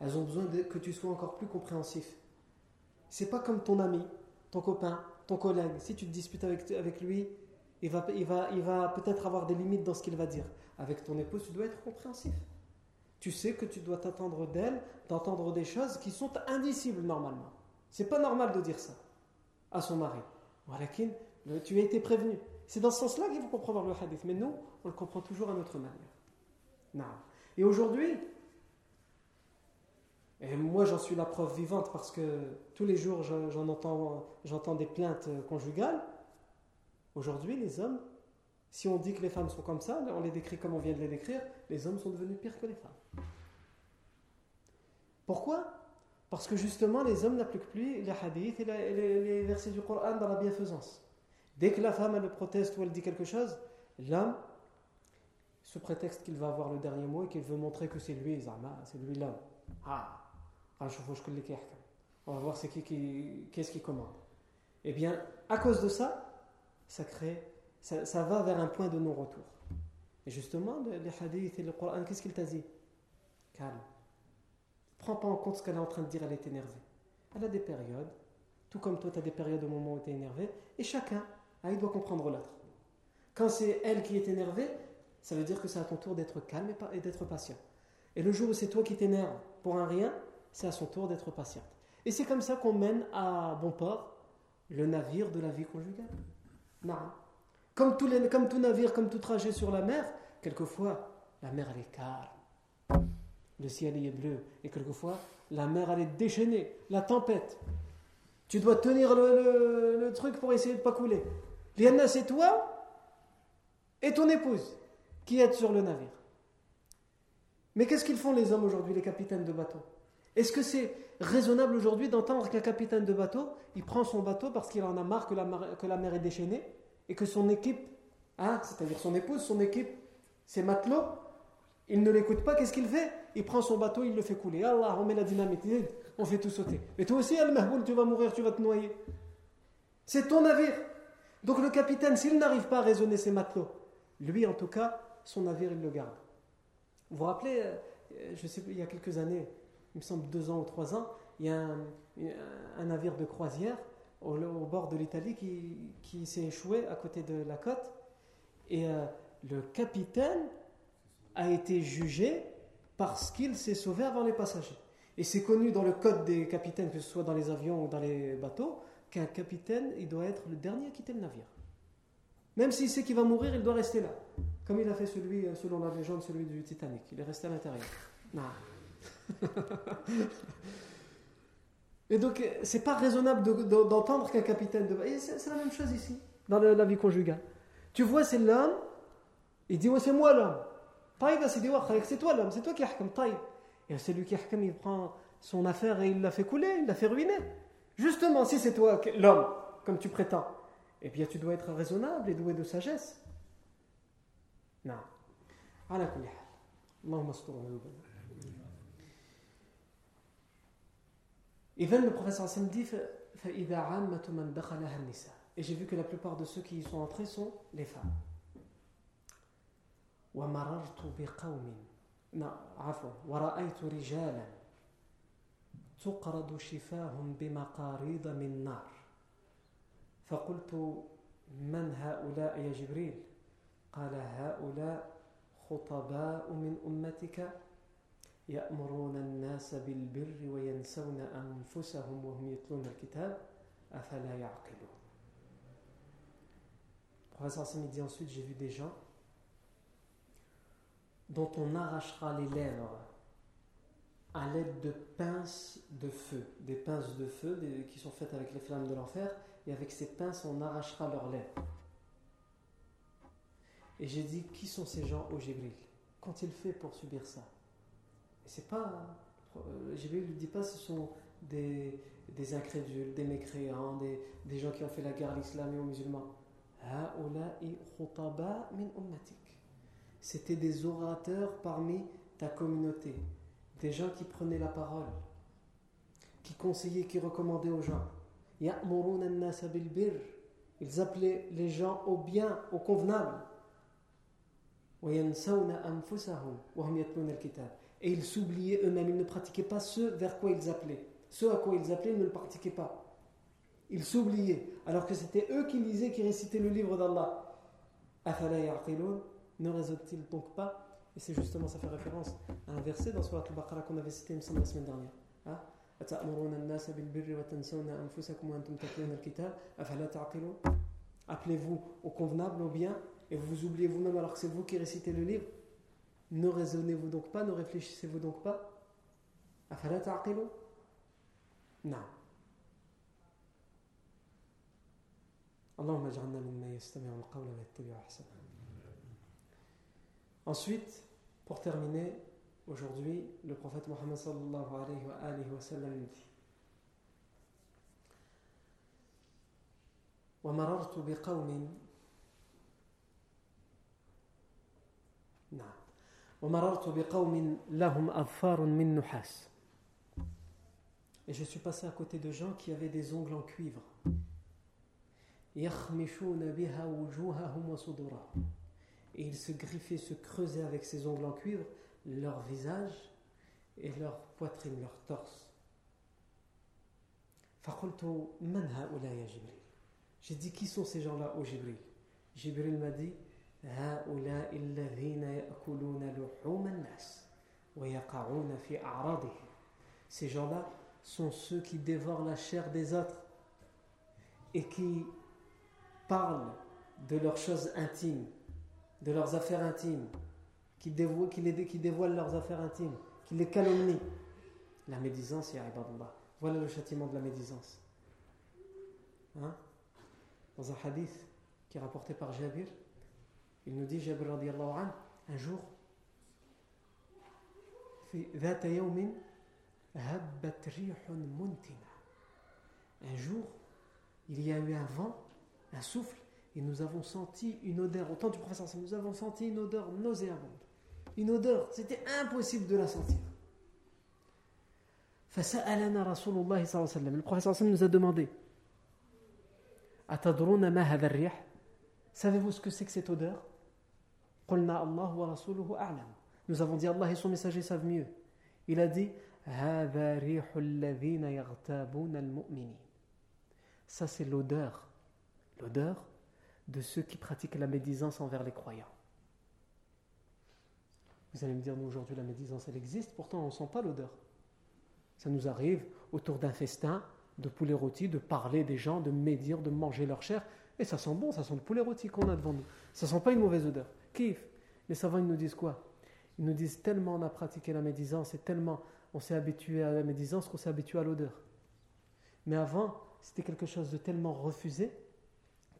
[0.00, 2.16] Elles ont besoin que tu sois encore plus compréhensif.
[3.08, 4.06] C'est pas comme ton ami,
[4.50, 5.78] ton copain, ton collègue.
[5.78, 7.28] Si tu te disputes avec, avec lui,
[7.82, 10.44] il va, il va, il va peut-être avoir des limites dans ce qu'il va dire.
[10.78, 12.32] Avec ton épouse, tu dois être compréhensif.
[13.18, 17.50] Tu sais que tu dois t'attendre d'elle, d'entendre des choses qui sont indicibles normalement.
[17.90, 18.94] C'est pas normal de dire ça
[19.72, 20.20] à son mari.
[21.64, 22.38] Tu as été prévenu.
[22.66, 24.24] C'est dans ce sens-là qu'il faut comprendre le hadith.
[24.24, 25.98] Mais nous, on le comprend toujours à notre manière.
[26.94, 27.04] Non.
[27.56, 28.18] Et aujourd'hui,
[30.40, 32.22] et moi j'en suis la preuve vivante parce que
[32.74, 36.00] tous les jours j'en entends, j'entends des plaintes conjugales.
[37.14, 38.00] Aujourd'hui, les hommes,
[38.70, 40.94] si on dit que les femmes sont comme ça, on les décrit comme on vient
[40.94, 43.24] de les décrire, les hommes sont devenus pires que les femmes.
[45.26, 45.64] Pourquoi?
[46.30, 50.28] Parce que justement, les hommes n'appliquent plus les hadiths et les, versets du Coran dans
[50.28, 51.02] la bienfaisance.
[51.60, 53.56] Dès que la femme elle proteste ou elle dit quelque chose,
[54.08, 54.34] l'homme,
[55.62, 58.42] sous prétexte qu'il va avoir le dernier mot et qu'il veut montrer que c'est lui,
[58.84, 59.36] c'est lui l'homme.
[59.84, 60.24] Ah,
[60.80, 64.14] on va voir c'est qui, qui qu'est-ce qui commande.
[64.84, 66.32] Eh bien, à cause de ça,
[66.88, 67.46] ça crée,
[67.82, 69.44] ça, va vers un point de non-retour.
[70.26, 72.64] Et justement, les hadiths et le Coran, qu'est-ce qu'il t'a dit?
[73.52, 73.80] Calme.
[74.98, 76.68] Prends pas en compte ce qu'elle est en train de dire, elle est énervée.
[77.36, 78.10] Elle a des périodes,
[78.70, 81.22] tout comme toi, tu as des périodes au moment où tu es énervé, et chacun,
[81.62, 82.50] ah, il doit comprendre l'autre.
[83.34, 84.68] Quand c'est elle qui est énervée,
[85.22, 87.56] ça veut dire que c'est à ton tour d'être calme et d'être patient.
[88.16, 90.12] Et le jour où c'est toi qui t'énerves pour un rien,
[90.52, 91.64] c'est à son tour d'être patiente.
[92.04, 94.16] Et c'est comme ça qu'on mène à bon port
[94.70, 96.06] le navire de la vie conjugale.
[96.84, 96.94] Non.
[97.74, 100.04] Comme, les, comme tout navire, comme tout trajet sur la mer,
[100.42, 101.08] quelquefois,
[101.42, 103.08] la mer elle est calme.
[103.58, 104.38] Le ciel est bleu.
[104.64, 105.18] Et quelquefois,
[105.50, 106.74] la mer elle est déchaînée.
[106.88, 107.58] La tempête.
[108.48, 111.22] Tu dois tenir le, truc pour essayer de ne pas couler.
[111.80, 112.76] Liana, c'est toi
[114.02, 114.76] et ton épouse
[115.24, 116.12] qui êtes sur le navire.
[117.74, 119.78] Mais qu'est-ce qu'ils font les hommes aujourd'hui, les capitaines de bateau?
[120.36, 124.68] Est-ce que c'est raisonnable aujourd'hui d'entendre qu'un capitaine de bateau, il prend son bateau parce
[124.68, 126.62] qu'il en a marre que la, mer, que la mer est déchaînée
[127.08, 127.80] et que son équipe,
[128.38, 129.88] hein, c'est-à-dire son épouse, son équipe,
[130.46, 131.04] ses matelots,
[131.88, 133.10] il ne l'écoute pas, qu'est-ce qu'il fait?
[133.34, 134.64] Il prend son bateau, il le fait couler.
[134.64, 135.62] Allah, on met la dynamite,
[136.18, 136.78] on fait tout sauter.
[136.98, 138.94] Mais toi aussi, Al-Mahboul, tu vas mourir, tu vas te noyer.
[140.04, 140.74] C'est ton navire.
[141.42, 143.68] Donc le capitaine, s'il n'arrive pas à raisonner ses matelots,
[144.20, 146.14] lui en tout cas, son navire, il le garde.
[147.10, 149.48] Vous vous rappelez, euh, je il y a quelques années,
[149.94, 151.06] il me semble deux ans ou trois ans,
[151.38, 151.66] il y a
[152.78, 153.78] un, navire de croisière
[154.20, 154.34] au,
[154.66, 155.34] bord de l'Italie
[156.02, 157.90] qui, s'est échoué à côté de la côte.
[158.68, 159.06] Et euh,
[159.48, 160.48] le capitaine
[161.34, 162.44] a été jugé
[162.96, 164.76] parce qu'il s'est sauvé avant les passagers.
[165.16, 167.88] Et c'est connu dans le code des capitaines, que ce soit dans les avions ou
[167.88, 168.80] dans les bateaux,
[169.10, 171.46] qu'un capitaine, il doit être le dernier à quitter le navire.
[172.56, 174.08] Même s'il sait qu'il va mourir, il doit rester là.
[174.66, 177.02] Comme il a fait celui, euh, selon la légende, celui du Titanic.
[177.12, 177.82] Il est resté à l'intérieur.
[178.34, 178.42] Non.
[182.10, 184.96] Et donc, c'est pas raisonnable d'entendre qu'un capitaine de.
[185.04, 187.40] Et c'est la même chose ici, dans la vie conjugale.
[187.92, 188.74] Tu vois, c'est l'homme,
[189.68, 190.56] il dit Ouais, c'est moi l'homme.
[192.04, 193.08] c'est toi l'homme, c'est toi qui hakam,
[193.88, 196.86] Et c'est lui qui hakam, il prend son affaire et il l'a fait couler, il
[196.86, 197.38] l'a fait ruiner.
[198.00, 199.44] Justement, si c'est toi l'homme,
[199.84, 200.46] comme tu prétends,
[201.02, 203.22] eh bien tu dois être raisonnable et doué de sagesse.
[204.86, 204.94] Non.
[212.04, 212.86] le professeur dit
[215.58, 218.14] Et j'ai vu que la plupart de ceux qui y sont entrés sont les femmes.
[222.32, 222.50] Non,
[226.00, 228.90] تقرض شفاهم بمقاريض من نار.
[230.26, 230.74] فقلت
[231.50, 233.22] من هؤلاء يا جبريل؟
[233.92, 235.10] قال هؤلاء
[235.68, 237.50] خطباء من أمتك
[238.48, 243.38] يأمرون الناس بالبر وينسون أنفسهم وهم يتلون الكتاب
[243.92, 244.90] أفلا يعقلون؟
[247.32, 248.92] Professeur Hassan dit ensuite j'ai vu des gens
[251.30, 252.98] dont on arrachera les lèvres
[254.34, 257.60] à l'aide de pinces de feu, des pinces de feu
[257.90, 259.34] qui sont faites avec les flammes de l'enfer,
[259.66, 261.64] et avec ces pinces on arrachera leurs lèvres.
[263.98, 265.72] Et j'ai dit qui sont ces gens au Jibril
[266.20, 267.40] Qu'ont-ils fait pour subir ça
[268.50, 269.06] c'est pas.
[269.56, 271.08] Euh, je ne dis pas ce sont
[271.42, 272.00] des,
[272.30, 275.78] des incrédules, des mécréants, des, des, gens qui ont fait la guerre à l'islam et
[275.78, 276.26] aux musulmans.
[280.20, 282.00] C'était des orateurs parmi
[282.38, 283.14] ta communauté,
[283.80, 285.06] des gens qui prenaient la parole,
[286.42, 288.02] qui conseillaient, qui recommandaient aux gens.
[288.60, 288.70] Ils
[291.00, 293.34] appelaient les gens au bien, au convenable
[298.02, 301.02] Et ils s'oubliaient eux-mêmes, ils ne pratiquaient pas ce vers quoi ils appelaient.
[301.30, 303.04] Ce à quoi ils appelaient, ils ne le pratiquaient pas.
[303.88, 307.46] Ils s'oubliaient, alors que c'était eux qui lisaient, qui récitaient le livre d'Allah.
[309.58, 310.86] Ne raisonnent-ils donc pas
[311.20, 312.34] Et c'est justement, ça fait référence
[312.66, 315.10] à un verset dans Surat al-Baqarah qu'on avait cité, la semaine dernière.
[315.44, 315.60] Hein?
[321.28, 322.96] Appelez-vous au convenable, au bien,
[323.30, 325.44] et vous vous oubliez vous-même alors que c'est vous qui récitez le livre.
[326.30, 328.70] Ne raisonnez-vous donc pas, ne réfléchissez-vous donc pas
[331.84, 331.98] Non.
[340.46, 341.09] Ensuite,
[341.49, 342.13] pour terminer,
[342.67, 344.75] aujourd'hui, le prophète Mohammed sallallahu
[345.23, 346.25] alayhi wa sallam dit
[350.45, 351.77] ومررت بقوم
[355.51, 355.79] نعم
[356.41, 359.49] ومررت بقوم لهم أظفار من نحاس
[361.27, 363.81] Et je suis passé à côté de gens qui avaient des ongles en cuivre.
[369.14, 371.64] Et ils se griffaient, se creusaient avec ces ongles en cuivre
[372.06, 372.94] leur visage
[373.78, 375.46] et leur poitrine, leur torse.
[380.22, 381.76] J'ai dit qui sont ces gens-là au Jibril?
[382.34, 383.12] Jibril m'a dit
[390.08, 390.70] ces gens-là
[391.02, 393.16] sont ceux qui dévorent la chair des autres
[394.54, 395.04] et qui
[396.08, 396.52] parlent
[397.08, 398.26] de leurs choses intimes,
[399.02, 400.06] de leurs affaires intimes,
[400.78, 402.96] qui dévoilent, qui, les, qui dévoilent leurs affaires intimes,
[403.26, 404.00] qui les calomnient.
[404.88, 405.62] La médisance, ya
[406.40, 407.78] Voilà le châtiment de la médisance.
[409.40, 409.54] Hein?
[410.56, 411.26] Dans un hadith
[411.68, 412.66] qui est rapporté par Jabir,
[413.66, 414.86] il nous dit, Jabir radiallahu
[415.28, 415.60] un jour,
[423.02, 423.46] un jour,
[424.28, 425.16] il y a eu un vent
[425.72, 426.16] un souffle,
[426.56, 429.90] et nous avons senti une odeur, au temps du professeur, nous avons senti une odeur
[429.92, 430.50] nauséabonde.
[431.16, 433.16] Une odeur, c'était impossible de la sentir.
[435.36, 438.28] Le professeur nous a demandé
[442.12, 443.44] Savez-vous ce que c'est que cette odeur?
[446.48, 448.06] Nous avons dit Allah et son messager savent mieux.
[448.66, 449.12] Il a dit
[453.86, 454.90] Ça c'est l'odeur
[455.60, 456.09] l'odeur
[456.70, 458.88] de ceux qui pratiquent la médisance envers les croyants.
[461.34, 463.82] Vous allez me dire, nous aujourd'hui la médisance elle existe, pourtant on ne sent pas
[463.82, 464.10] l'odeur.
[465.16, 467.04] Ça nous arrive autour d'un festin
[467.38, 470.44] de poulet rôti, de parler des gens, de médire, de manger leur chair,
[470.78, 472.64] et ça sent bon, ça sent le poulet rôti qu'on a devant nous.
[472.92, 473.86] Ça sent pas une mauvaise odeur.
[474.12, 474.44] Kiff.
[474.88, 475.84] Les savants ils nous disent quoi?
[476.38, 479.92] Ils nous disent tellement on a pratiqué la médisance et tellement on s'est habitué à
[479.92, 481.32] la médisance qu'on s'est habitué à l'odeur.
[482.46, 484.90] Mais avant, c'était quelque chose de tellement refusé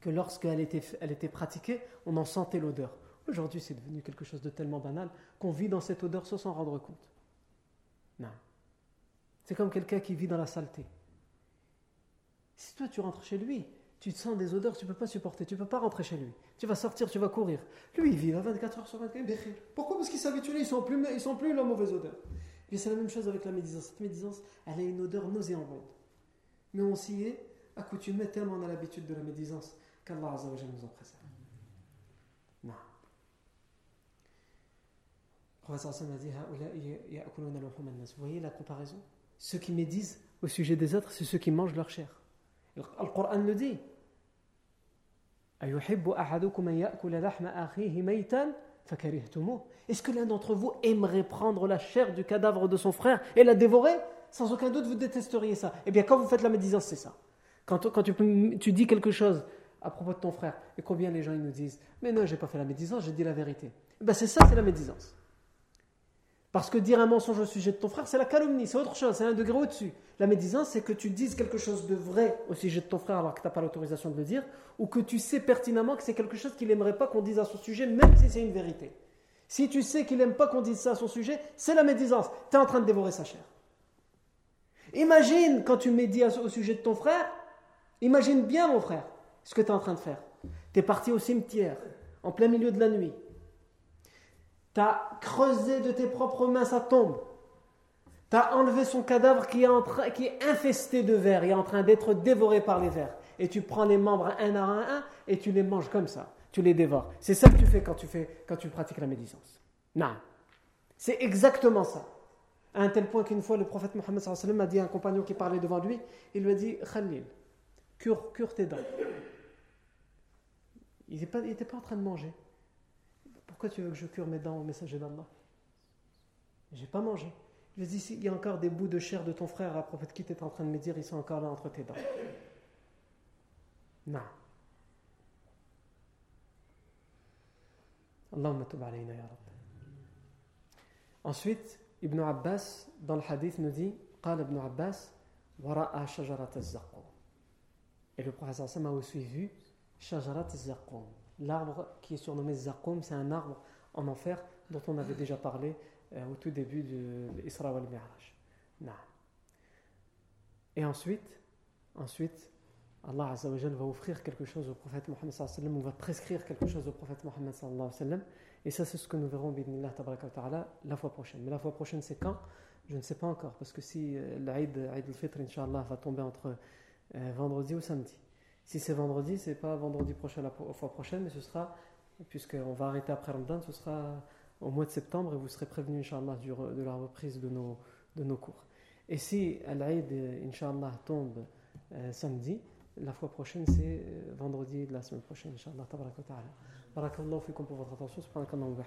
[0.00, 2.96] que lorsqu'elle était, elle était pratiquée, on en sentait l'odeur.
[3.28, 6.52] Aujourd'hui, c'est devenu quelque chose de tellement banal qu'on vit dans cette odeur sans s'en
[6.52, 7.08] rendre compte.
[8.18, 8.28] Non.
[9.44, 10.84] C'est comme quelqu'un qui vit dans la saleté.
[12.56, 13.66] Si toi tu rentres chez lui,
[14.00, 16.02] tu te sens des odeurs, tu ne peux pas supporter, tu ne peux pas rentrer
[16.02, 16.32] chez lui.
[16.58, 17.60] Tu vas sortir, tu vas courir.
[17.96, 19.28] Lui, il vit à 24 heures sur 24.
[19.74, 19.96] Pourquoi?
[19.98, 22.16] Parce qu'il s'habitue, ils sont plus, ils sont plus la mauvaise odeur.
[22.72, 23.84] Et c'est la même chose avec la médisance.
[23.84, 25.84] Cette médisance, elle a une odeur nauséabonde.
[26.72, 27.46] Mais on s'y est
[27.76, 29.76] accoutumé tellement on a l'habitude de la médisance
[30.10, 31.20] qu'Allah nous en préserve.
[32.64, 32.74] Non.
[35.68, 35.76] Vous
[38.18, 38.96] voyez la comparaison?
[39.38, 42.08] Ceux qui médisent au sujet des autres, c'est ceux qui mangent leur chair.
[42.76, 43.78] Le Coran le dit.
[49.88, 53.44] Est-ce que l'un d'entre vous aimerait prendre la chair du cadavre de son frère et
[53.44, 53.94] la dévorer?
[54.30, 55.74] Sans aucun doute, vous détesteriez ça.
[55.84, 57.14] Eh bien, quand vous faites la médisance, c'est ça.
[57.66, 58.14] Quand, quand tu,
[58.58, 59.44] tu, dis quelque chose
[59.82, 60.54] à propos de ton frère.
[60.78, 63.12] Et combien les gens ils nous disent Mais non, j'ai pas fait la médisance, j'ai
[63.12, 63.70] dit la vérité.
[64.00, 65.14] Ben c'est ça, c'est la médisance.
[66.52, 68.96] Parce que dire un mensonge au sujet de ton frère, c'est la calomnie, c'est autre
[68.96, 69.92] chose, c'est un degré au-dessus.
[70.18, 73.18] La médisance, c'est que tu dises quelque chose de vrai au sujet de ton frère
[73.18, 74.42] alors que tu n'as pas l'autorisation de le dire,
[74.78, 77.44] ou que tu sais pertinemment que c'est quelque chose qu'il n'aimerait pas qu'on dise à
[77.44, 78.92] son sujet, même si c'est une vérité.
[79.46, 82.26] Si tu sais qu'il n'aime pas qu'on dise ça à son sujet, c'est la médisance.
[82.50, 83.40] Tu es en train de dévorer sa chair.
[84.94, 87.30] Imagine quand tu médis au sujet de ton frère,
[88.00, 89.04] imagine bien mon frère
[89.44, 90.18] ce que tu es en train de faire.
[90.72, 91.76] Tu es parti au cimetière,
[92.22, 93.12] en plein milieu de la nuit.
[94.74, 97.18] Tu as creusé de tes propres mains sa tombe.
[98.30, 101.50] Tu as enlevé son cadavre qui est, en train, qui est infesté de vers, il
[101.50, 103.14] est en train d'être dévoré par les vers.
[103.38, 106.32] Et tu prends les membres un à un, et tu les manges comme ça.
[106.52, 107.12] Tu les dévores.
[107.20, 109.60] C'est ça que tu fais quand tu, fais, quand tu pratiques la médisance.
[109.94, 110.14] Non.
[110.96, 112.04] C'est exactement ça.
[112.74, 115.34] À un tel point qu'une fois, le prophète Mohammed a dit à un compagnon qui
[115.34, 115.98] parlait devant lui,
[116.34, 117.24] il lui a dit Khalil,
[117.98, 118.76] cure, cure tes dents.
[121.09, 122.33] Il n'était pas, pas en train de manger.
[123.47, 125.25] Pourquoi tu veux que je cure mes dents au messager d'Allah
[126.71, 127.31] J'ai pas mangé.
[127.77, 129.75] Il lui a dit il y a encore des bouts de chair de ton frère
[129.75, 131.49] à propos de qui tu es en train de me dire, ils sont encore là
[131.49, 131.93] entre tes dents.
[134.07, 134.21] Non.
[138.33, 139.51] Allahumma tub alayna ya Rabbi.
[141.23, 145.11] Ensuite, Ibn Abbas, dans le hadith, nous dit قال Ibn Abbas,
[145.59, 147.01] wara'a shajarat al-zaqqum.
[148.17, 149.51] Et le prophète a aussi vu
[150.00, 151.04] shajarat al-zaqqum.
[151.38, 153.60] L'arbre qui est surnommé zaqqum, c'est un arbre
[153.94, 155.76] en enfer dont on avait déjà parlé
[156.12, 158.34] euh, au tout début de l'Isra wal Mi'raj.
[160.76, 161.40] Et ensuite,
[161.94, 162.50] ensuite,
[163.06, 166.86] Allah Azzawajal va offrir quelque chose au prophète Mohammed sallam, ou va prescrire quelque chose
[166.86, 168.22] au prophète Mohammed sallallahu sallam.
[168.64, 169.54] Et ça, c'est ce que nous verrons,
[170.34, 171.42] ta'ala, la fois prochaine.
[171.42, 172.36] Mais la fois prochaine, c'est quand?
[172.88, 176.56] Je ne sais pas encore, parce que si euh, l'Aïd al-Fitr, Inch'Allah, va tomber entre
[177.14, 178.16] euh, vendredi ou samedi.
[178.70, 181.74] Si c'est vendredi, c'est pas vendredi prochain, la fois prochaine, mais ce sera,
[182.28, 184.22] puisqu'on va arrêter après Ramadan, ce sera
[184.60, 187.78] au mois de septembre et vous serez prévenus, Inch'Allah, de la reprise de nos,
[188.14, 188.62] de nos cours.
[189.08, 190.12] Et si Al-Aïd,
[190.46, 191.44] Inch'Allah, tombe
[191.94, 192.60] euh, samedi,
[192.96, 195.88] la fois prochaine, c'est euh, vendredi de la semaine prochaine, Inch'Allah.
[196.94, 198.84] Barakallahu fikum pour votre attention, subhanakallahu wa.